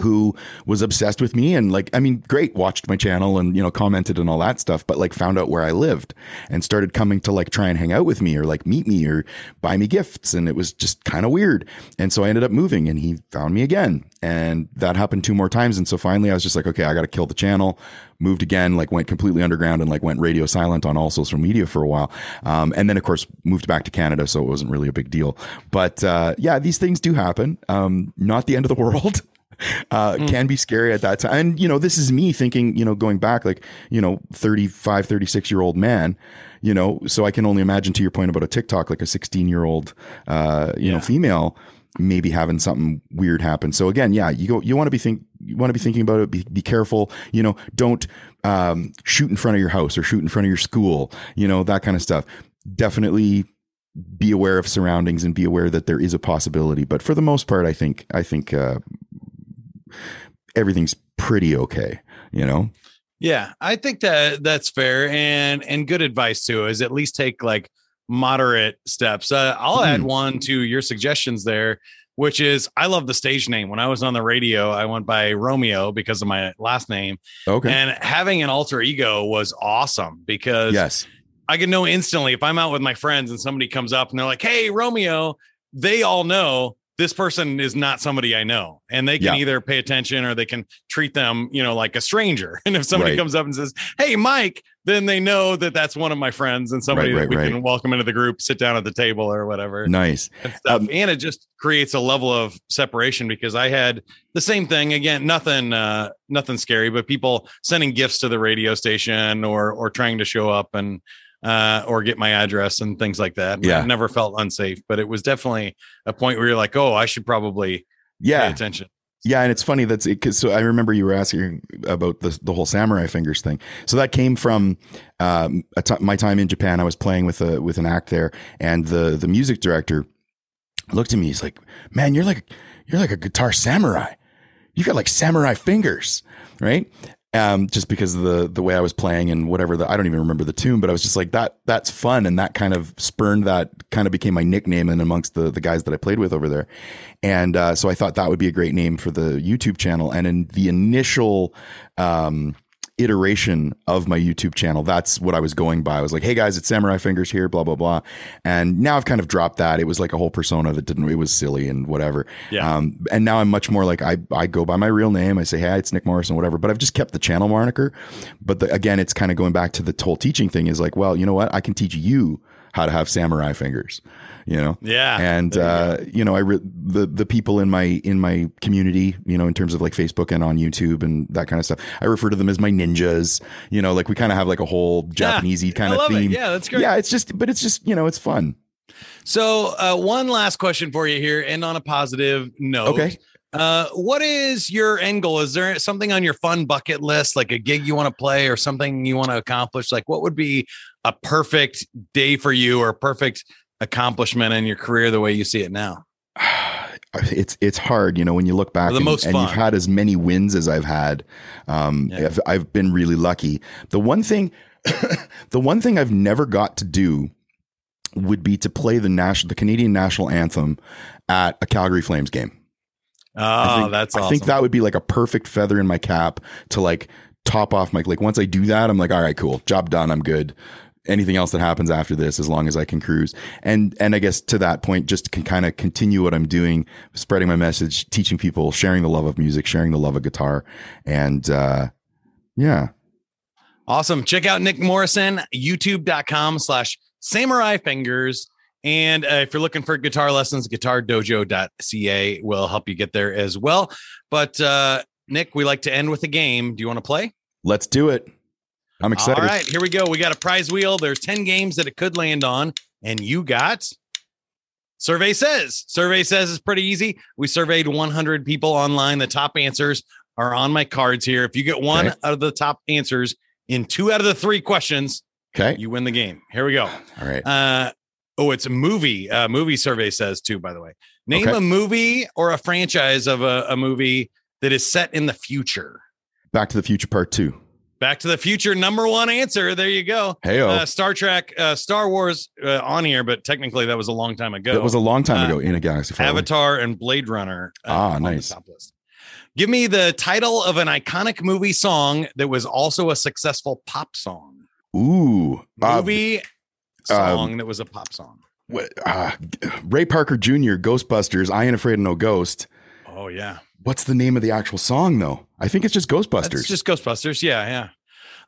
who 0.00 0.34
was 0.66 0.82
obsessed 0.82 1.20
with 1.20 1.34
me 1.34 1.54
and 1.54 1.72
like 1.72 1.90
I 1.92 2.00
mean 2.00 2.22
great 2.28 2.54
watched 2.54 2.88
my 2.88 2.96
channel 2.96 3.38
and 3.38 3.56
you 3.56 3.62
know 3.62 3.70
commented 3.70 4.18
and 4.18 4.28
all 4.28 4.38
that 4.38 4.60
stuff 4.60 4.86
but 4.86 4.98
like 4.98 5.12
found 5.12 5.38
out 5.38 5.48
where 5.48 5.62
I 5.62 5.72
lived 5.72 6.14
and 6.50 6.64
started 6.64 6.92
coming 6.92 7.20
to 7.20 7.32
like 7.32 7.50
try 7.50 7.68
and 7.68 7.78
hang 7.78 7.92
out 7.92 8.04
with 8.04 8.22
me 8.22 8.36
or 8.36 8.44
like 8.44 8.66
meet 8.66 8.86
me 8.86 9.06
or 9.06 9.24
buy 9.60 9.76
me 9.76 9.86
gifts 9.86 10.34
and 10.34 10.48
it 10.48 10.56
was 10.56 10.72
just 10.72 11.04
kind 11.04 11.24
of 11.24 11.32
weird. 11.32 11.68
And 11.98 12.12
so 12.12 12.24
I 12.24 12.28
ended 12.28 12.44
up 12.44 12.50
moving 12.50 12.88
and 12.88 12.98
he 12.98 13.18
found 13.30 13.54
me 13.54 13.62
again 13.62 14.04
and 14.22 14.68
that 14.74 14.96
happened 14.96 15.24
two 15.24 15.34
more 15.34 15.48
times 15.48 15.78
and 15.78 15.86
so 15.86 15.96
finally 15.96 16.30
I 16.30 16.34
was 16.34 16.42
just 16.42 16.56
like 16.56 16.66
okay 16.66 16.84
I 16.84 16.94
got 16.94 17.02
to 17.02 17.08
kill 17.08 17.26
the 17.26 17.34
channel. 17.34 17.78
Moved 18.20 18.42
again 18.42 18.76
like 18.76 18.90
went 18.90 19.06
completely 19.06 19.42
underground 19.42 19.80
and 19.80 19.90
like 19.90 20.02
went 20.02 20.20
radio 20.20 20.46
silent 20.46 20.84
on 20.84 20.96
all 20.96 21.10
social 21.10 21.38
media 21.38 21.66
for 21.66 21.82
a 21.82 21.88
while. 21.88 22.10
Um, 22.42 22.72
and 22.76 22.88
then 22.88 22.96
of 22.96 23.04
course 23.04 23.26
moved 23.44 23.66
back 23.66 23.84
to 23.84 23.90
Canada 23.90 24.26
so 24.26 24.42
it 24.42 24.46
wasn't 24.46 24.70
really 24.70 24.88
a 24.88 24.92
big 24.92 25.10
deal. 25.10 25.36
But 25.70 26.02
uh, 26.02 26.34
yeah 26.38 26.58
these 26.58 26.78
things 26.78 27.00
do 27.00 27.14
happen. 27.14 27.58
Um, 27.68 28.12
not 28.16 28.46
the 28.46 28.56
end 28.56 28.64
of 28.64 28.68
the 28.68 28.74
world 28.82 29.22
uh, 29.90 30.16
can 30.26 30.46
be 30.46 30.56
scary 30.56 30.92
at 30.92 31.00
that 31.02 31.20
time. 31.20 31.32
And, 31.32 31.60
you 31.60 31.68
know, 31.68 31.78
this 31.78 31.98
is 31.98 32.12
me 32.12 32.32
thinking, 32.32 32.76
you 32.76 32.84
know, 32.84 32.94
going 32.94 33.18
back 33.18 33.44
like, 33.44 33.64
you 33.90 34.00
know, 34.00 34.20
35, 34.32 35.06
36 35.06 35.50
year 35.50 35.60
old 35.60 35.76
man, 35.76 36.16
you 36.60 36.74
know, 36.74 37.00
so 37.06 37.24
I 37.24 37.30
can 37.30 37.46
only 37.46 37.62
imagine 37.62 37.92
to 37.94 38.02
your 38.02 38.10
point 38.10 38.30
about 38.30 38.42
a 38.42 38.48
TikTok, 38.48 38.90
like 38.90 39.02
a 39.02 39.06
16 39.06 39.48
year 39.48 39.64
old, 39.64 39.94
uh, 40.26 40.72
you 40.76 40.92
know, 40.92 41.00
female 41.00 41.56
maybe 41.98 42.30
having 42.30 42.58
something 42.58 43.00
weird 43.12 43.40
happen. 43.40 43.72
So 43.72 43.88
again, 43.88 44.12
yeah, 44.12 44.30
you 44.30 44.46
go, 44.46 44.60
you 44.60 44.76
want 44.76 44.86
to 44.86 44.90
be 44.90 44.98
think, 44.98 45.22
you 45.40 45.56
want 45.56 45.70
to 45.70 45.72
be 45.72 45.80
thinking 45.80 46.02
about 46.02 46.20
it. 46.20 46.30
Be, 46.30 46.44
be 46.52 46.62
careful, 46.62 47.10
you 47.32 47.42
know, 47.42 47.56
don't, 47.74 48.06
um, 48.44 48.92
shoot 49.04 49.30
in 49.30 49.36
front 49.36 49.56
of 49.56 49.60
your 49.60 49.70
house 49.70 49.98
or 49.98 50.02
shoot 50.02 50.20
in 50.20 50.28
front 50.28 50.46
of 50.46 50.48
your 50.48 50.58
school, 50.58 51.10
you 51.34 51.48
know, 51.48 51.64
that 51.64 51.82
kind 51.82 51.96
of 51.96 52.02
stuff. 52.02 52.24
Definitely 52.74 53.46
be 54.16 54.30
aware 54.30 54.58
of 54.58 54.68
surroundings 54.68 55.24
and 55.24 55.34
be 55.34 55.44
aware 55.44 55.70
that 55.70 55.86
there 55.86 56.00
is 56.00 56.14
a 56.14 56.18
possibility. 56.18 56.84
But 56.84 57.02
for 57.02 57.14
the 57.14 57.22
most 57.22 57.46
part, 57.46 57.66
I 57.66 57.72
think, 57.72 58.06
I 58.12 58.22
think, 58.22 58.54
uh, 58.54 58.78
everything's 60.56 60.94
pretty 61.16 61.56
okay, 61.56 62.00
you 62.32 62.44
know? 62.46 62.70
Yeah, 63.20 63.52
I 63.60 63.76
think 63.76 64.00
that 64.00 64.42
that's 64.44 64.70
fair 64.70 65.08
and 65.08 65.64
and 65.64 65.88
good 65.88 66.02
advice 66.02 66.44
too. 66.44 66.66
Is 66.66 66.80
at 66.82 66.92
least 66.92 67.16
take 67.16 67.42
like 67.42 67.68
moderate 68.08 68.78
steps. 68.86 69.30
Uh, 69.32 69.54
I'll 69.58 69.82
add 69.84 70.00
Hmm. 70.00 70.06
one 70.06 70.38
to 70.40 70.60
your 70.62 70.80
suggestions 70.82 71.44
there, 71.44 71.80
which 72.14 72.40
is 72.40 72.68
I 72.76 72.86
love 72.86 73.06
the 73.06 73.14
stage 73.14 73.48
name. 73.48 73.68
When 73.68 73.80
I 73.80 73.88
was 73.88 74.02
on 74.02 74.14
the 74.14 74.22
radio, 74.22 74.70
I 74.70 74.84
went 74.86 75.04
by 75.04 75.32
Romeo 75.34 75.92
because 75.92 76.22
of 76.22 76.28
my 76.28 76.54
last 76.58 76.88
name, 76.88 77.18
Okay. 77.46 77.70
and 77.70 77.98
having 78.02 78.40
an 78.42 78.50
alter 78.50 78.80
ego 78.80 79.24
was 79.24 79.52
awesome 79.60 80.22
because 80.24 80.72
yes. 80.74 81.06
I 81.48 81.56
can 81.58 81.70
know 81.70 81.86
instantly 81.86 82.32
if 82.34 82.42
I'm 82.42 82.58
out 82.58 82.70
with 82.72 82.82
my 82.82 82.94
friends 82.94 83.30
and 83.30 83.38
somebody 83.40 83.68
comes 83.68 83.92
up 83.92 84.10
and 84.10 84.18
they're 84.18 84.26
like, 84.26 84.40
"Hey, 84.42 84.70
Romeo," 84.70 85.36
they 85.74 86.02
all 86.02 86.24
know 86.24 86.76
this 86.98 87.12
person 87.12 87.60
is 87.60 87.76
not 87.76 88.00
somebody 88.00 88.34
I 88.34 88.42
know, 88.42 88.82
and 88.90 89.06
they 89.08 89.18
can 89.18 89.26
Yeah. 89.34 89.36
either 89.36 89.60
pay 89.60 89.78
attention 89.78 90.24
or 90.24 90.34
they 90.34 90.44
can 90.44 90.66
treat 90.90 91.14
them, 91.14 91.48
you 91.52 91.62
know, 91.62 91.74
like 91.74 91.94
a 91.94 92.00
stranger. 92.00 92.60
And 92.66 92.76
if 92.76 92.84
somebody 92.84 93.12
Right. 93.12 93.18
comes 93.18 93.34
up 93.36 93.44
and 93.46 93.54
says, 93.54 93.72
"Hey, 93.98 94.16
Mike," 94.16 94.62
then 94.84 95.06
they 95.06 95.20
know 95.20 95.54
that 95.54 95.72
that's 95.74 95.94
one 95.96 96.10
of 96.12 96.18
my 96.18 96.30
friends 96.32 96.72
and 96.72 96.82
somebody 96.82 97.12
Right, 97.12 97.20
that 97.20 97.28
we 97.30 97.36
right, 97.36 97.52
can 97.52 97.62
welcome 97.62 97.92
into 97.92 98.04
the 98.04 98.12
group, 98.12 98.42
sit 98.42 98.58
down 98.58 98.76
at 98.76 98.82
the 98.84 98.92
table 98.92 99.24
or 99.32 99.46
whatever 99.46 99.86
Nice. 99.86 100.28
and. 100.42 100.52
Um, 100.66 100.88
and 100.90 101.10
it 101.10 101.16
just 101.16 101.46
creates 101.60 101.94
a 101.94 102.00
level 102.00 102.32
of 102.32 102.58
separation 102.68 103.28
because 103.28 103.54
I 103.54 103.68
had 103.68 104.02
the 104.34 104.40
same 104.40 104.66
thing 104.66 104.92
again, 104.92 105.24
nothing, 105.24 105.72
uh, 105.72 106.10
nothing 106.28 106.56
scary, 106.58 106.90
but 106.90 107.06
people 107.06 107.48
sending 107.62 107.92
gifts 107.92 108.18
to 108.20 108.28
the 108.28 108.38
radio 108.40 108.74
station 108.74 109.44
or 109.44 109.70
or 109.72 109.88
trying 109.88 110.18
to 110.18 110.24
show 110.24 110.50
up 110.50 110.70
and 110.74 111.00
uh, 111.42 111.84
or 111.86 112.02
get 112.02 112.18
my 112.18 112.30
address 112.30 112.80
and 112.80 112.98
things 112.98 113.18
like 113.18 113.34
that. 113.36 113.62
Yeah. 113.62 113.80
I 113.80 113.86
never 113.86 114.08
felt 114.08 114.34
unsafe, 114.38 114.80
but 114.88 114.98
it 114.98 115.08
was 115.08 115.22
definitely 115.22 115.76
a 116.06 116.12
point 116.12 116.38
where 116.38 116.48
you're 116.48 116.56
like, 116.56 116.74
oh, 116.76 116.94
I 116.94 117.06
should 117.06 117.24
probably 117.26 117.78
pay 117.78 117.84
Yeah. 118.20 118.48
attention. 118.48 118.88
Yeah, 119.24 119.42
and 119.42 119.50
it's 119.50 119.64
funny 119.64 119.84
that's 119.84 120.06
it 120.06 120.10
because 120.20 120.38
so 120.38 120.50
I 120.52 120.60
remember 120.60 120.92
you 120.92 121.04
were 121.04 121.12
asking 121.12 121.60
about 121.88 122.20
the 122.20 122.38
the 122.40 122.52
whole 122.54 122.66
samurai 122.66 123.08
fingers 123.08 123.40
thing. 123.42 123.58
So 123.84 123.96
that 123.96 124.12
came 124.12 124.36
from 124.36 124.78
um, 125.18 125.64
a 125.76 125.82
my 126.00 126.14
time 126.14 126.38
in 126.38 126.46
Japan. 126.46 126.78
I 126.78 126.84
was 126.84 126.94
playing 126.94 127.26
with 127.26 127.40
a 127.40 127.60
with 127.60 127.78
an 127.78 127.84
act 127.86 128.10
there, 128.10 128.30
and 128.60 128.86
the 128.86 129.16
the 129.16 129.26
music 129.26 129.58
director 129.60 130.06
looked 130.92 131.12
at 131.12 131.18
me. 131.18 131.26
He's 131.26 131.42
like, 131.42 131.58
"Man, 131.90 132.14
you're 132.14 132.24
like 132.24 132.48
you're 132.86 133.00
like 133.00 133.10
a 133.10 133.16
guitar 133.16 133.50
samurai. 133.50 134.14
You 134.74 134.84
got 134.84 134.94
like 134.94 135.08
samurai 135.08 135.54
fingers, 135.54 136.22
right?" 136.60 136.88
Um, 137.34 137.68
just 137.68 137.88
because 137.88 138.14
of 138.14 138.22
the 138.22 138.48
the 138.48 138.62
way 138.62 138.74
I 138.74 138.80
was 138.80 138.94
playing 138.94 139.30
and 139.30 139.48
whatever. 139.48 139.76
The, 139.76 139.90
I 139.90 139.98
don't 139.98 140.06
even 140.06 140.20
remember 140.20 140.44
the 140.44 140.52
tune, 140.54 140.80
but 140.80 140.88
I 140.88 140.92
was 140.94 141.02
just 141.02 141.14
like 141.14 141.32
that. 141.32 141.58
That's 141.66 141.90
fun, 141.90 142.24
and 142.24 142.38
that 142.38 142.54
kind 142.54 142.72
of 142.72 142.94
spurned 142.96 143.44
that 143.44 143.70
kind 143.90 144.06
of 144.06 144.12
became 144.12 144.32
my 144.32 144.44
nickname 144.44 144.88
and 144.88 145.02
amongst 145.02 145.34
the 145.34 145.50
the 145.50 145.60
guys 145.60 145.82
that 145.82 145.92
I 145.92 145.98
played 145.98 146.18
with 146.18 146.32
over 146.32 146.48
there. 146.48 146.66
And 147.22 147.54
uh, 147.54 147.74
so 147.74 147.90
I 147.90 147.94
thought 147.94 148.14
that 148.14 148.30
would 148.30 148.38
be 148.38 148.48
a 148.48 148.52
great 148.52 148.74
name 148.74 148.96
for 148.96 149.10
the 149.10 149.40
YouTube 149.42 149.76
channel. 149.76 150.10
And 150.10 150.26
in 150.26 150.46
the 150.54 150.68
initial 150.70 151.54
um, 151.98 152.56
iteration 152.98 153.72
of 153.86 154.08
my 154.08 154.18
YouTube 154.18 154.54
channel, 154.54 154.82
that's 154.82 155.20
what 155.20 155.34
I 155.34 155.40
was 155.40 155.54
going 155.54 155.82
by. 155.82 155.98
I 155.98 156.02
was 156.02 156.12
like, 156.12 156.22
hey 156.22 156.34
guys, 156.34 156.56
it's 156.56 156.68
Samurai 156.68 156.98
Fingers 156.98 157.30
here, 157.30 157.48
blah, 157.48 157.64
blah, 157.64 157.76
blah. 157.76 158.00
And 158.44 158.80
now 158.80 158.96
I've 158.96 159.04
kind 159.04 159.20
of 159.20 159.28
dropped 159.28 159.56
that. 159.58 159.80
It 159.80 159.84
was 159.84 160.00
like 160.00 160.12
a 160.12 160.18
whole 160.18 160.30
persona 160.30 160.72
that 160.72 160.82
didn't, 160.82 161.08
it 161.08 161.14
was 161.14 161.32
silly 161.32 161.68
and 161.68 161.86
whatever. 161.86 162.26
Yeah. 162.50 162.76
Um, 162.76 162.98
and 163.10 163.24
now 163.24 163.38
I'm 163.38 163.48
much 163.48 163.70
more 163.70 163.84
like, 163.84 164.02
I, 164.02 164.18
I 164.32 164.46
go 164.46 164.64
by 164.64 164.76
my 164.76 164.88
real 164.88 165.10
name. 165.10 165.38
I 165.38 165.44
say, 165.44 165.58
hey, 165.58 165.78
it's 165.78 165.92
Nick 165.92 166.04
Morrison, 166.04 166.36
whatever. 166.36 166.58
But 166.58 166.70
I've 166.70 166.78
just 166.78 166.94
kept 166.94 167.12
the 167.12 167.18
channel 167.18 167.48
moniker. 167.48 167.92
But 168.40 168.60
the, 168.60 168.72
again, 168.72 168.98
it's 168.98 169.12
kind 169.12 169.30
of 169.30 169.36
going 169.36 169.52
back 169.52 169.72
to 169.72 169.82
the 169.82 169.94
whole 170.02 170.16
teaching 170.16 170.48
thing 170.48 170.66
is 170.66 170.80
like, 170.80 170.96
well, 170.96 171.16
you 171.16 171.24
know 171.24 171.34
what? 171.34 171.54
I 171.54 171.60
can 171.60 171.74
teach 171.74 171.94
you 171.94 172.40
how 172.72 172.86
to 172.86 172.92
have 172.92 173.08
samurai 173.08 173.52
fingers, 173.52 174.00
you 174.46 174.56
know? 174.56 174.78
Yeah. 174.80 175.18
and 175.20 175.56
uh, 175.56 175.98
you 176.12 176.24
know, 176.24 176.36
I 176.36 176.40
re- 176.40 176.60
the 176.62 177.06
the 177.06 177.26
people 177.26 177.60
in 177.60 177.70
my 177.70 178.00
in 178.04 178.20
my 178.20 178.50
community, 178.60 179.16
you 179.26 179.36
know, 179.38 179.46
in 179.46 179.54
terms 179.54 179.74
of 179.74 179.80
like 179.80 179.92
Facebook 179.92 180.32
and 180.32 180.42
on 180.44 180.58
YouTube 180.58 181.02
and 181.02 181.26
that 181.30 181.48
kind 181.48 181.58
of 181.58 181.66
stuff, 181.66 181.80
I 182.00 182.06
refer 182.06 182.30
to 182.30 182.36
them 182.36 182.48
as 182.48 182.58
my 182.60 182.70
ninjas. 182.70 183.42
You 183.70 183.82
know, 183.82 183.92
like 183.92 184.08
we 184.08 184.14
kind 184.14 184.32
of 184.32 184.38
have 184.38 184.48
like 184.48 184.60
a 184.60 184.64
whole 184.66 185.04
Japanesey 185.08 185.74
kind 185.74 185.92
of 185.92 185.98
love 185.98 186.10
it. 186.10 186.14
theme. 186.14 186.30
Yeah, 186.30 186.50
that's 186.50 186.68
great. 186.68 186.82
Yeah, 186.82 186.96
it's 186.96 187.10
just, 187.10 187.36
but 187.36 187.48
it's 187.50 187.60
just, 187.60 187.86
you 187.86 187.94
know, 187.94 188.06
it's 188.06 188.18
fun. 188.18 188.54
So, 189.24 189.74
uh, 189.78 189.96
one 189.96 190.28
last 190.28 190.56
question 190.56 190.90
for 190.90 191.06
you 191.06 191.20
here, 191.20 191.44
and 191.46 191.64
on 191.64 191.76
a 191.76 191.80
positive 191.80 192.50
note. 192.58 192.94
Okay. 192.94 193.18
Uh, 193.52 193.88
what 193.94 194.20
is 194.20 194.70
your 194.70 194.98
end 194.98 195.22
goal? 195.22 195.40
Is 195.40 195.54
there 195.54 195.78
something 195.78 196.12
on 196.12 196.22
your 196.22 196.34
fun 196.34 196.66
bucket 196.66 197.00
list, 197.00 197.34
like 197.34 197.50
a 197.50 197.58
gig 197.58 197.86
you 197.86 197.94
want 197.94 198.06
to 198.06 198.14
play 198.14 198.48
or 198.48 198.56
something 198.56 199.06
you 199.06 199.16
want 199.16 199.28
to 199.28 199.36
accomplish? 199.36 199.90
Like, 199.90 200.08
what 200.08 200.22
would 200.22 200.34
be 200.36 200.66
a 201.04 201.12
perfect 201.22 201.86
day 202.12 202.36
for 202.36 202.52
you 202.52 202.80
or 202.80 202.90
a 202.90 202.94
perfect 202.94 203.44
accomplishment 203.80 204.52
in 204.52 204.64
your 204.64 204.76
career 204.76 205.10
the 205.10 205.20
way 205.20 205.32
you 205.32 205.44
see 205.44 205.62
it 205.62 205.72
now? 205.72 206.04
It's 207.14 207.56
it's 207.62 207.78
hard, 207.78 208.18
you 208.18 208.24
know, 208.24 208.34
when 208.34 208.44
you 208.44 208.54
look 208.54 208.74
back 208.74 208.90
The 208.90 208.96
and, 208.96 209.04
most 209.04 209.24
and 209.24 209.34
you've 209.34 209.50
had 209.50 209.72
as 209.72 209.88
many 209.88 210.14
wins 210.14 210.54
as 210.54 210.68
I've 210.68 210.84
had. 210.84 211.24
Um, 211.66 212.10
Yeah. 212.12 212.26
I've, 212.26 212.40
I've 212.46 212.72
been 212.74 212.92
really 212.92 213.16
lucky. 213.16 213.62
The 213.88 213.98
one 213.98 214.22
thing, 214.22 214.52
the 215.50 215.58
one 215.58 215.80
thing 215.80 215.98
I've 215.98 216.12
never 216.12 216.44
got 216.44 216.76
to 216.76 216.84
do 216.84 217.30
would 218.14 218.42
be 218.42 218.58
to 218.58 218.68
play 218.68 218.98
the 218.98 219.08
national, 219.08 219.48
the 219.48 219.54
Canadian 219.54 219.90
national 219.92 220.28
anthem 220.28 220.78
at 221.30 221.56
a 221.62 221.66
Calgary 221.66 222.02
Flames 222.02 222.28
game. 222.28 222.57
Oh, 223.38 223.44
I 223.44 223.80
think, 223.80 223.92
that's 223.92 224.14
awesome. 224.14 224.26
I 224.26 224.28
think 224.30 224.44
that 224.44 224.60
would 224.60 224.70
be 224.70 224.80
like 224.80 224.94
a 224.94 225.00
perfect 225.00 225.46
feather 225.48 225.80
in 225.80 225.86
my 225.86 225.98
cap 225.98 226.40
to 226.70 226.80
like 226.80 227.08
top 227.44 227.72
off 227.72 227.92
my 227.92 228.02
like 228.04 228.20
once 228.20 228.38
I 228.38 228.44
do 228.44 228.66
that, 228.66 228.90
I'm 228.90 228.98
like, 228.98 229.10
all 229.10 229.22
right, 229.22 229.36
cool, 229.36 229.62
job 229.64 229.90
done, 229.90 230.10
I'm 230.10 230.20
good. 230.20 230.54
Anything 231.06 231.36
else 231.36 231.52
that 231.52 231.60
happens 231.60 231.90
after 231.90 232.14
this, 232.14 232.38
as 232.38 232.48
long 232.48 232.68
as 232.68 232.76
I 232.76 232.84
can 232.84 233.00
cruise, 233.00 233.34
and 233.62 233.96
and 233.98 234.14
I 234.14 234.18
guess 234.18 234.42
to 234.42 234.58
that 234.58 234.82
point, 234.82 235.06
just 235.06 235.30
can 235.30 235.42
kind 235.42 235.64
of 235.64 235.76
continue 235.76 236.22
what 236.22 236.34
I'm 236.34 236.46
doing, 236.46 236.84
spreading 237.14 237.48
my 237.48 237.56
message, 237.56 238.10
teaching 238.10 238.36
people, 238.36 238.72
sharing 238.72 239.02
the 239.02 239.08
love 239.08 239.24
of 239.24 239.38
music, 239.38 239.64
sharing 239.64 239.90
the 239.92 239.98
love 239.98 240.16
of 240.16 240.22
guitar, 240.22 240.66
and 241.06 241.48
uh, 241.48 241.88
yeah, 242.56 242.88
Awesome. 243.88 244.22
Check 244.22 244.44
out 244.44 244.60
Nick 244.60 244.78
Morrison, 244.78 245.40
youtube.com 245.54 246.58
slash 246.58 246.98
samurai 247.20 247.78
fingers. 247.78 248.46
And 248.88 249.26
uh, 249.26 249.42
if 249.42 249.52
you're 249.52 249.60
looking 249.60 249.82
for 249.82 249.98
guitar 249.98 250.32
lessons, 250.32 250.66
guitardojo.ca 250.66 252.40
will 252.42 252.66
help 252.68 252.88
you 252.88 252.94
get 252.94 253.12
there 253.12 253.34
as 253.34 253.58
well. 253.58 253.92
But 254.30 254.58
uh, 254.62 255.02
Nick, 255.28 255.54
we 255.54 255.64
like 255.64 255.82
to 255.82 255.92
end 255.92 256.08
with 256.08 256.22
a 256.22 256.26
game. 256.26 256.74
Do 256.74 256.80
you 256.80 256.86
want 256.86 256.96
to 256.96 257.02
play? 257.02 257.34
let's 257.64 257.86
do 257.86 258.08
it. 258.08 258.26
I'm 259.02 259.12
excited. 259.12 259.40
All 259.42 259.46
right, 259.46 259.62
here 259.64 259.80
we 259.80 259.90
go. 259.90 260.06
We 260.08 260.16
got 260.16 260.34
a 260.34 260.38
prize 260.38 260.72
wheel. 260.72 260.96
There's 260.96 261.18
10 261.20 261.44
games 261.44 261.76
that 261.76 261.86
it 261.86 261.96
could 261.96 262.16
land 262.16 262.44
on, 262.44 262.72
and 263.02 263.20
you 263.20 263.44
got 263.44 263.86
Survey 264.96 265.34
Says. 265.34 265.84
Survey 265.86 266.22
Says 266.22 266.48
is 266.48 266.58
pretty 266.60 266.82
easy. 266.82 267.18
We 267.36 267.46
surveyed 267.46 267.86
100 267.88 268.46
people 268.46 268.70
online. 268.70 269.18
The 269.18 269.26
top 269.26 269.52
answers 269.56 270.02
are 270.38 270.54
on 270.54 270.72
my 270.72 270.84
cards 270.84 271.26
here. 271.26 271.44
If 271.44 271.56
you 271.56 271.62
get 271.62 271.80
one 271.80 272.06
Okay. 272.06 272.16
out 272.24 272.32
of 272.32 272.40
the 272.40 272.52
top 272.52 272.80
answers 272.88 273.34
in 273.68 273.84
two 273.84 274.10
out 274.10 274.20
of 274.20 274.26
the 274.26 274.34
three 274.34 274.62
questions, 274.62 275.22
Okay. 275.54 275.76
you 275.78 275.90
win 275.90 276.04
the 276.04 276.10
game. 276.10 276.40
Here 276.52 276.64
we 276.64 276.72
go. 276.72 276.84
All 276.86 277.28
right. 277.28 277.44
Uh, 277.46 277.92
oh, 278.38 278.50
it's 278.52 278.64
a 278.66 278.70
movie. 278.70 279.28
Uh, 279.30 279.48
movie 279.48 279.76
survey 279.76 280.08
says 280.10 280.40
too, 280.40 280.58
by 280.58 280.72
the 280.72 280.80
way. 280.80 280.92
Name 281.26 281.48
Okay. 281.48 281.56
a 281.58 281.60
movie 281.60 282.26
or 282.36 282.52
a 282.52 282.58
franchise 282.58 283.26
of 283.26 283.42
a, 283.42 283.66
a 283.68 283.76
movie 283.76 284.30
that 284.62 284.72
is 284.72 284.88
set 284.90 285.12
in 285.12 285.26
the 285.26 285.34
future. 285.34 286.00
Back 286.52 286.70
to 286.70 286.76
the 286.78 286.82
Future 286.82 287.06
Part 287.08 287.30
Two. 287.30 287.60
Back 288.00 288.20
to 288.20 288.28
the 288.28 288.38
Future, 288.38 288.74
number 288.76 289.06
one 289.08 289.28
answer. 289.28 289.74
There 289.74 289.88
you 289.88 290.04
go. 290.04 290.36
Hey, 290.42 290.60
Uh, 290.60 290.84
Star 290.86 291.12
Trek, 291.14 291.52
uh, 291.58 291.74
Star 291.74 292.08
Wars 292.08 292.48
uh, 292.64 292.78
on 292.84 293.04
here, 293.04 293.24
but 293.24 293.42
technically 293.44 293.86
that 293.86 293.96
was 293.96 294.06
a 294.08 294.12
long 294.12 294.36
time 294.36 294.54
ago. 294.54 294.72
that 294.72 294.82
was 294.82 294.94
a 294.94 294.98
long 295.00 295.24
time 295.24 295.40
uh, 295.40 295.46
ago 295.46 295.58
in 295.58 295.74
a 295.74 295.80
galaxy. 295.80 296.14
Far 296.14 296.26
Away. 296.26 296.30
Avatar 296.38 296.78
and 296.78 296.96
Blade 296.98 297.28
Runner. 297.28 297.72
uh, 297.84 297.88
Ah, 297.90 298.14
on 298.14 298.22
the 298.22 298.30
nice. 298.30 298.54
Give 299.56 299.68
me 299.68 299.88
the 299.88 300.12
title 300.16 300.62
of 300.62 300.76
an 300.76 300.86
iconic 300.86 301.42
movie 301.42 301.72
song 301.72 302.28
that 302.36 302.46
was 302.48 302.64
also 302.64 303.10
a 303.10 303.16
successful 303.16 303.82
pop 303.86 304.14
song. 304.14 304.54
Ooh, 304.96 305.64
Movie 305.76 306.40
song 307.16 307.56
that 307.56 307.66
was 307.66 307.80
a 307.80 307.84
pop 307.84 308.12
song. 308.12 308.40
what, 308.68 308.92
uh, 309.06 309.32
Ray 309.84 310.04
Parker 310.04 310.36
Jr. 310.36 310.76
Ghostbusters. 310.76 311.50
I 311.50 311.64
ain't 311.64 311.74
afraid 311.74 311.94
of 311.94 312.00
no 312.00 312.14
ghost. 312.14 312.66
Oh 313.06 313.28
yeah, 313.28 313.58
What's 313.82 314.04
the 314.04 314.14
name 314.14 314.36
of 314.36 314.42
the 314.42 314.50
actual 314.50 314.78
song 314.78 315.18
though? 315.18 315.46
I 315.58 315.68
think 315.68 315.84
it's 315.84 315.94
just 315.94 316.08
Ghostbusters. 316.08 316.54
It's 316.60 316.68
just 316.68 316.84
Ghostbusters. 316.84 317.42
Yeah, 317.42 317.66
yeah. 317.66 317.88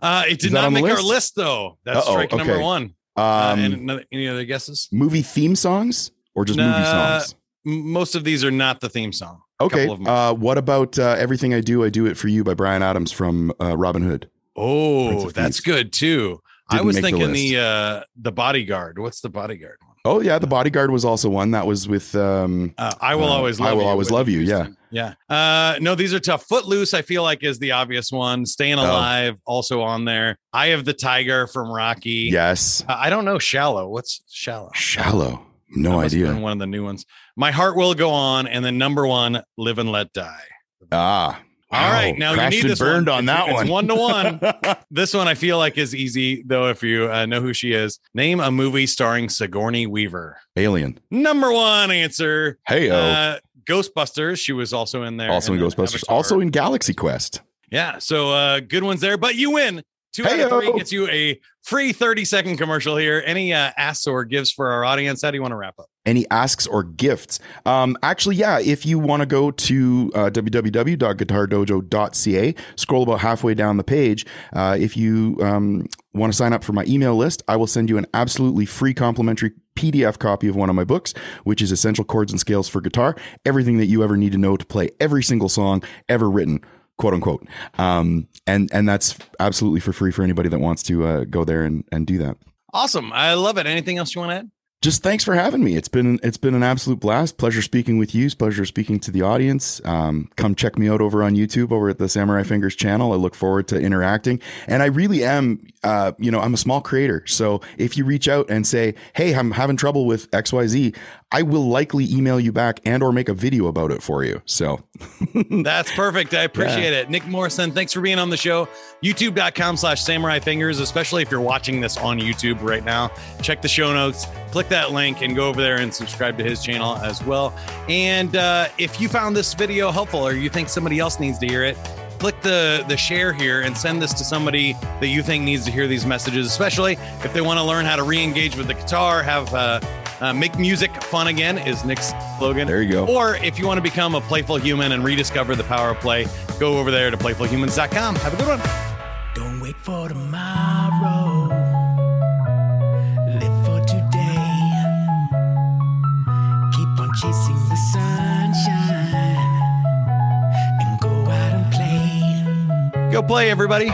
Uh, 0.03 0.25
it 0.29 0.40
did 0.40 0.53
not 0.53 0.73
make 0.73 0.85
our 0.85 0.90
list? 0.90 1.05
list 1.07 1.37
though. 1.37 1.79
That's 1.85 1.99
Uh-oh, 1.99 2.12
strike 2.12 2.33
number 2.33 2.55
okay. 2.55 2.62
one. 2.62 2.94
Uh, 3.16 3.53
um, 3.53 3.59
and 3.61 3.75
another, 3.75 4.05
any 4.12 4.29
other 4.29 4.44
guesses? 4.44 4.88
movie 4.92 5.23
theme 5.23 5.55
songs 5.57 6.11
or 6.35 6.44
just 6.44 6.59
movie 6.59 6.85
songs? 6.85 7.35
Most 7.64 8.14
of 8.14 8.25
these 8.25 8.44
are 8.44 8.51
not 8.51 8.81
the 8.81 8.88
theme 8.88 9.12
song. 9.12 9.42
Okay. 9.61 9.87
couple 9.87 9.94
of 9.94 10.01
'em 10.01 10.07
are. 10.07 10.31
Uh, 10.31 10.33
what 10.35 10.59
about 10.59 10.99
uh, 10.99 11.16
Everything 11.18 11.53
I 11.53 11.61
Do, 11.61 11.85
I 11.85 11.90
Do 11.90 12.07
It 12.07 12.16
For 12.16 12.29
You 12.29 12.44
by 12.44 12.55
Bryan 12.55 12.83
Adams 12.83 13.12
from 13.12 13.53
uh, 13.61 13.77
Robin 13.77 14.03
Hood? 14.03 14.29
Oh, 14.57 15.31
that's 15.31 15.61
good 15.61 15.92
too. 15.92 16.40
I 16.71 16.83
was 16.83 16.97
the 16.97 17.03
thinking 17.03 17.23
list. 17.29 17.35
the 17.35 17.59
uh 17.59 18.03
the 18.17 18.33
bodyguard. 18.33 18.99
What's 18.99 19.21
the 19.21 19.29
bodyguard 19.31 19.77
one? 19.81 19.87
Oh, 20.07 20.21
yeah. 20.23 20.39
The 20.39 20.47
Bodyguard 20.47 20.91
was 20.91 21.05
also 21.05 21.29
one. 21.29 21.51
That 21.51 21.67
was 21.67 21.87
with. 21.87 22.15
Um, 22.15 22.73
Uh, 22.79 22.95
I 23.03 23.15
will 23.17 23.25
Uh, 23.25 23.37
always 23.37 23.61
I 23.61 23.65
love 23.67 23.77
Will 23.77 23.83
you. 23.83 23.89
Always 23.91 24.11
Love 24.11 24.31
You, 24.31 24.39
yeah. 24.39 24.55
Houston. 24.65 24.77
Yeah. 24.91 25.13
Uh 25.29 25.79
no, 25.81 25.95
these 25.95 26.15
are 26.15 26.19
tough. 26.21 26.47
Footloose, 26.49 26.95
I 26.95 27.03
feel 27.03 27.23
like 27.23 27.45
is 27.45 27.59
the 27.59 27.73
obvious 27.73 28.11
one. 28.11 28.47
Staying 28.47 28.79
Oh. 28.79 28.83
alive, 28.83 29.37
also 29.45 29.83
on 29.83 30.07
there. 30.07 30.39
Eye 30.55 30.69
of 30.69 30.87
the 30.87 30.95
Tiger 30.95 31.47
from 31.47 31.71
Rocky. 31.71 32.31
yes. 32.33 32.83
Uh, 32.89 32.97
I 32.99 33.11
don't 33.11 33.27
know 33.27 33.39
shallow. 33.39 33.89
What's 33.91 34.23
shallow? 34.31 34.71
Shallow. 34.75 35.45
No 35.69 36.01
idea. 36.01 36.35
One 36.35 36.53
of 36.53 36.59
the 36.61 36.67
new 36.67 36.83
ones. 36.83 37.05
My 37.37 37.51
heart 37.53 37.77
will 37.77 37.93
go 37.95 38.11
on, 38.11 38.47
and 38.49 38.65
then 38.65 38.79
number 38.79 39.07
one, 39.07 39.43
live 39.59 39.79
and 39.79 39.93
let 39.93 40.13
die. 40.15 40.45
Ah. 40.91 41.39
All 41.73 41.93
right, 41.93 42.19
now 42.19 42.33
you 42.33 42.51
need 42.51 42.65
this 42.65 42.79
burned 42.81 43.07
one. 43.07 43.19
on 43.19 43.25
that 43.27 43.49
it's 43.49 43.71
one. 43.71 43.87
one 43.87 43.89
to 43.89 43.95
one. 43.95 44.77
This 44.91 45.15
one 45.15 45.29
I 45.29 45.35
feel 45.35 45.57
like 45.57 45.79
is 45.79 45.95
easy 45.95 46.43
though. 46.45 46.69
If 46.69 46.83
you 46.83 47.11
uh, 47.11 47.27
know 47.27 47.41
who 47.41 47.53
she 47.53 47.73
is, 47.73 48.01
name 48.13 48.41
a 48.41 48.51
movie 48.51 48.87
starring 48.87 49.29
Sigourney 49.29 49.87
Weaver. 49.87 50.39
Alien. 50.57 50.99
Number 51.13 51.53
one 51.53 51.93
answer. 51.93 52.59
Hey. 52.67 52.91
Uh, 52.91 53.39
Ghostbusters. 53.65 54.39
She 54.39 54.53
was 54.53 54.73
also 54.73 55.05
in 55.05 55.17
there. 55.17 55.31
also 55.31 55.53
in 55.53 55.61
then 55.61 55.69
Ghostbusters. 55.69 55.95
Avatar. 55.97 56.17
Also 56.17 56.41
in 56.41 56.49
Galaxy 56.49 56.93
Quest. 56.93 57.41
yeah. 57.71 57.99
So 57.99 58.33
uh, 58.33 58.61
good 58.61 58.83
ones 58.83 59.01
there. 59.01 59.17
But 59.17 59.37
you 59.37 59.53
win 59.53 59.85
Two 60.12 60.27
out 60.27 60.38
of 60.38 60.51
three 60.51 60.73
gets 60.73 60.92
you 60.92 61.09
a 61.09 61.40
free 61.62 61.92
30 61.92 62.25
second 62.25 62.57
commercial 62.57 62.96
here. 62.96 63.23
Any 63.25 63.53
uh, 63.53 63.73
asks 63.77 64.07
or 64.07 64.25
gives 64.25 64.51
for 64.51 64.70
our 64.70 64.85
audience? 64.85 65.23
How 65.23 65.31
do 65.31 65.37
you 65.37 65.42
want 65.42 65.53
to 65.53 65.57
wrap 65.57 65.79
up? 65.79 65.90
any 66.07 66.25
asks 66.31 66.66
or 66.66 66.83
gifts. 66.83 67.38
Um, 67.66 67.94
actually, 68.03 68.37
yeah, 68.37 68.59
if 68.59 68.87
you 68.87 68.99
want 68.99 69.20
to 69.20 69.27
go 69.27 69.51
to 69.51 70.11
uh, 70.14 70.31
www.guitardojo.ca, 70.31 72.55
scroll 72.77 73.03
about 73.03 73.20
halfway 73.20 73.53
down 73.55 73.77
the 73.77 73.85
page. 73.85 74.25
Uh, 74.53 74.77
if 74.79 74.96
you 74.96 75.37
um, 75.42 75.87
want 76.14 76.33
to 76.33 76.37
sign 76.37 76.53
up 76.53 76.62
for 76.64 76.73
my 76.73 76.85
email 76.87 77.16
list, 77.16 77.42
I 77.49 77.57
will 77.57 77.66
send 77.66 77.90
you 77.90 77.99
an 77.99 78.07
absolutely 78.14 78.66
free 78.66 78.94
complimentary 78.94 79.53
PDF 79.77 80.18
copy 80.18 80.49
of 80.49 80.57
one 80.57 80.68
of 80.68 80.77
my 80.77 80.85
books, 80.85 81.14
which 81.44 81.62
is 81.62 81.70
Essential 81.73 82.05
Chords 82.05 82.33
and 82.33 82.40
Scales 82.40 82.68
for 82.68 82.81
Guitar. 82.81 83.14
Everything 83.44 83.77
that 83.79 83.87
you 83.87 84.03
ever 84.03 84.16
need 84.16 84.33
to 84.33 84.38
know 84.38 84.57
to 84.57 84.64
play 84.64 84.90
every 85.01 85.23
single 85.23 85.49
song 85.49 85.83
ever 86.09 86.29
written. 86.31 86.61
Quote 87.01 87.15
unquote, 87.15 87.47
um, 87.79 88.29
and 88.47 88.69
and 88.75 88.87
that's 88.87 89.17
absolutely 89.39 89.81
for 89.81 89.91
free 89.95 90.11
for 90.11 90.23
anybody 90.23 90.51
that 90.51 90.59
wants 90.59 90.83
to 90.83 91.07
uh, 91.07 91.25
go 91.25 91.45
there 91.47 91.63
and, 91.65 91.83
and 91.91 92.07
do 92.07 92.19
that. 92.19 92.37
Awesome. 92.75 93.11
I 93.15 93.33
love 93.33 93.57
it. 93.57 93.67
Anything 93.67 93.97
else 93.97 94.15
you 94.15 94.21
want 94.21 94.33
to 94.33 94.37
add? 94.37 94.51
Just 94.81 95.03
thanks 95.03 95.25
for 95.25 95.35
having 95.35 95.62
me. 95.62 95.77
It's 95.77 95.88
been 95.88 96.19
it's 96.23 96.38
been 96.38 96.55
an 96.55 96.62
absolute 96.62 97.01
blast. 97.01 97.37
Pleasure 97.37 97.61
speaking 97.61 97.99
with 97.99 98.14
you. 98.14 98.27
It's 98.27 98.35
pleasure 98.35 98.64
speaking 98.64 98.99
to 99.01 99.11
the 99.11 99.21
audience. 99.21 99.81
Um, 99.85 100.31
come 100.37 100.55
check 100.55 100.79
me 100.79 100.88
out 100.88 101.03
over 101.03 101.23
on 101.23 101.35
YouTube 101.35 101.71
over 101.71 101.90
at 101.90 101.99
the 101.99 102.09
Samurai 102.09 102.45
Fingers 102.45 102.75
channel. 102.75 103.12
I 103.12 103.16
look 103.16 103.35
forward 103.35 103.69
to 103.69 103.79
interacting. 103.79 104.40
And 104.66 104.83
I 104.83 104.87
really 104.87 105.23
am, 105.23 105.66
uh, 105.85 106.12
you 106.19 106.31
know, 106.31 106.40
I'm 106.40 106.55
a 106.55 106.59
small 106.59 106.81
creator. 106.81 107.27
So 107.27 107.61
if 107.77 107.99
you 107.99 108.07
reach 108.07 108.27
out 108.27 108.49
and 108.49 108.66
say, 108.66 108.95
"Hey, 109.12 109.35
I'm 109.35 109.51
having 109.51 109.77
trouble 109.77 110.07
with 110.07 110.35
X 110.35 110.51
Y 110.51 110.66
Z," 110.66 110.95
I 111.31 111.43
will 111.43 111.69
likely 111.69 112.11
email 112.11 112.40
you 112.40 112.51
back 112.51 112.81
and 112.87 113.03
or 113.03 113.12
make 113.12 113.29
a 113.29 113.35
video 113.35 113.66
about 113.66 113.90
it 113.90 114.03
for 114.03 114.25
you. 114.25 114.40
So 114.47 114.81
That's 115.62 115.93
perfect. 115.93 116.35
I 116.35 116.43
appreciate 116.43 116.93
it. 116.93 117.11
Nick 117.11 117.27
Morrison, 117.27 117.71
thanks 117.73 117.93
for 117.93 118.01
being 118.01 118.19
on 118.19 118.31
the 118.31 118.37
show. 118.37 118.66
YouTube.com 119.03 119.77
slash 119.77 120.03
samurai 120.03 120.40
fingers, 120.40 120.81
especially 120.81 121.23
if 121.23 121.31
you're 121.31 121.40
watching 121.40 121.81
this 121.81 121.97
on 121.97 122.19
YouTube 122.19 122.62
right 122.62 122.85
now. 122.85 123.11
Check 123.43 123.62
the 123.62 123.69
show 123.69 123.93
notes, 123.93 124.27
click 124.51 124.69
that 124.71 124.93
link, 124.93 125.21
and 125.21 125.37
go 125.37 125.49
over 125.49 125.61
there 125.61 125.77
and 125.77 125.93
subscribe 125.93 126.39
to 126.39 126.45
his 126.45 126.63
channel 126.63 126.97
as 126.97 127.23
well. 127.23 127.55
And 127.89 128.35
uh, 128.35 128.69
if 128.79 129.01
you 129.01 129.09
found 129.09 129.37
this 129.37 129.55
video 129.55 129.91
helpful 129.91 130.27
or 130.27 130.33
you 130.33 130.49
think 130.49 130.69
somebody 130.69 130.99
else 130.99 131.21
needs 131.21 131.39
to 131.41 131.47
hear 131.47 131.63
it, 131.63 131.77
click 132.19 132.41
the 132.43 132.85
the 132.89 132.97
share 132.97 133.33
here 133.33 133.63
and 133.63 133.77
send 133.77 134.01
this 134.01 134.13
to 134.15 134.25
somebody 134.25 134.75
that 135.01 135.09
you 135.09 135.23
think 135.23 135.45
needs 135.45 135.65
to 135.67 135.71
hear 135.71 135.87
these 135.87 136.07
messages, 136.07 136.47
especially 136.47 136.95
if 137.25 137.33
they 137.33 137.41
want 137.41 137.59
to 137.59 137.65
learn 137.65 137.85
how 137.85 137.97
to 137.97 138.03
re-engage 138.03 138.57
with 138.57 138.67
the 138.67 138.75
guitar, 138.75 139.23
have 139.23 139.53
uh, 139.55 139.81
uh, 140.21 140.33
make 140.33 140.59
music 140.59 140.95
fun 141.05 141.29
again 141.29 141.59
is 141.59 141.85
Nick's 141.85 142.13
slogan. 142.39 142.67
there 142.67 142.83
you 142.83 142.93
go. 142.93 143.07
Or 143.07 143.37
if 143.37 143.59
you 143.59 143.67
want 143.67 143.79
to 143.79 143.83
become 143.83 144.15
a 144.15 144.21
playful 144.21 144.57
human 144.57 144.93
and 144.93 145.03
rediscover 145.03 145.57
the 145.57 145.65
power 145.65 145.91
of 145.91 146.01
play, 146.01 146.27
go 146.59 146.79
over 146.79 146.91
there 146.91 147.11
to 147.11 147.17
playfulhumans.com. 147.17 148.17
Have 148.17 148.35
a 148.35 148.37
good 148.37 148.49
one. 148.49 148.61
Don't 149.35 149.61
wait 149.61 149.77
for 149.77 150.09
tomorrow. 150.09 150.70
Chasing 157.21 157.69
the 157.69 157.77
sunshine. 157.93 159.11
Go 163.11 163.23
play, 163.23 163.51
everybody. 163.51 163.91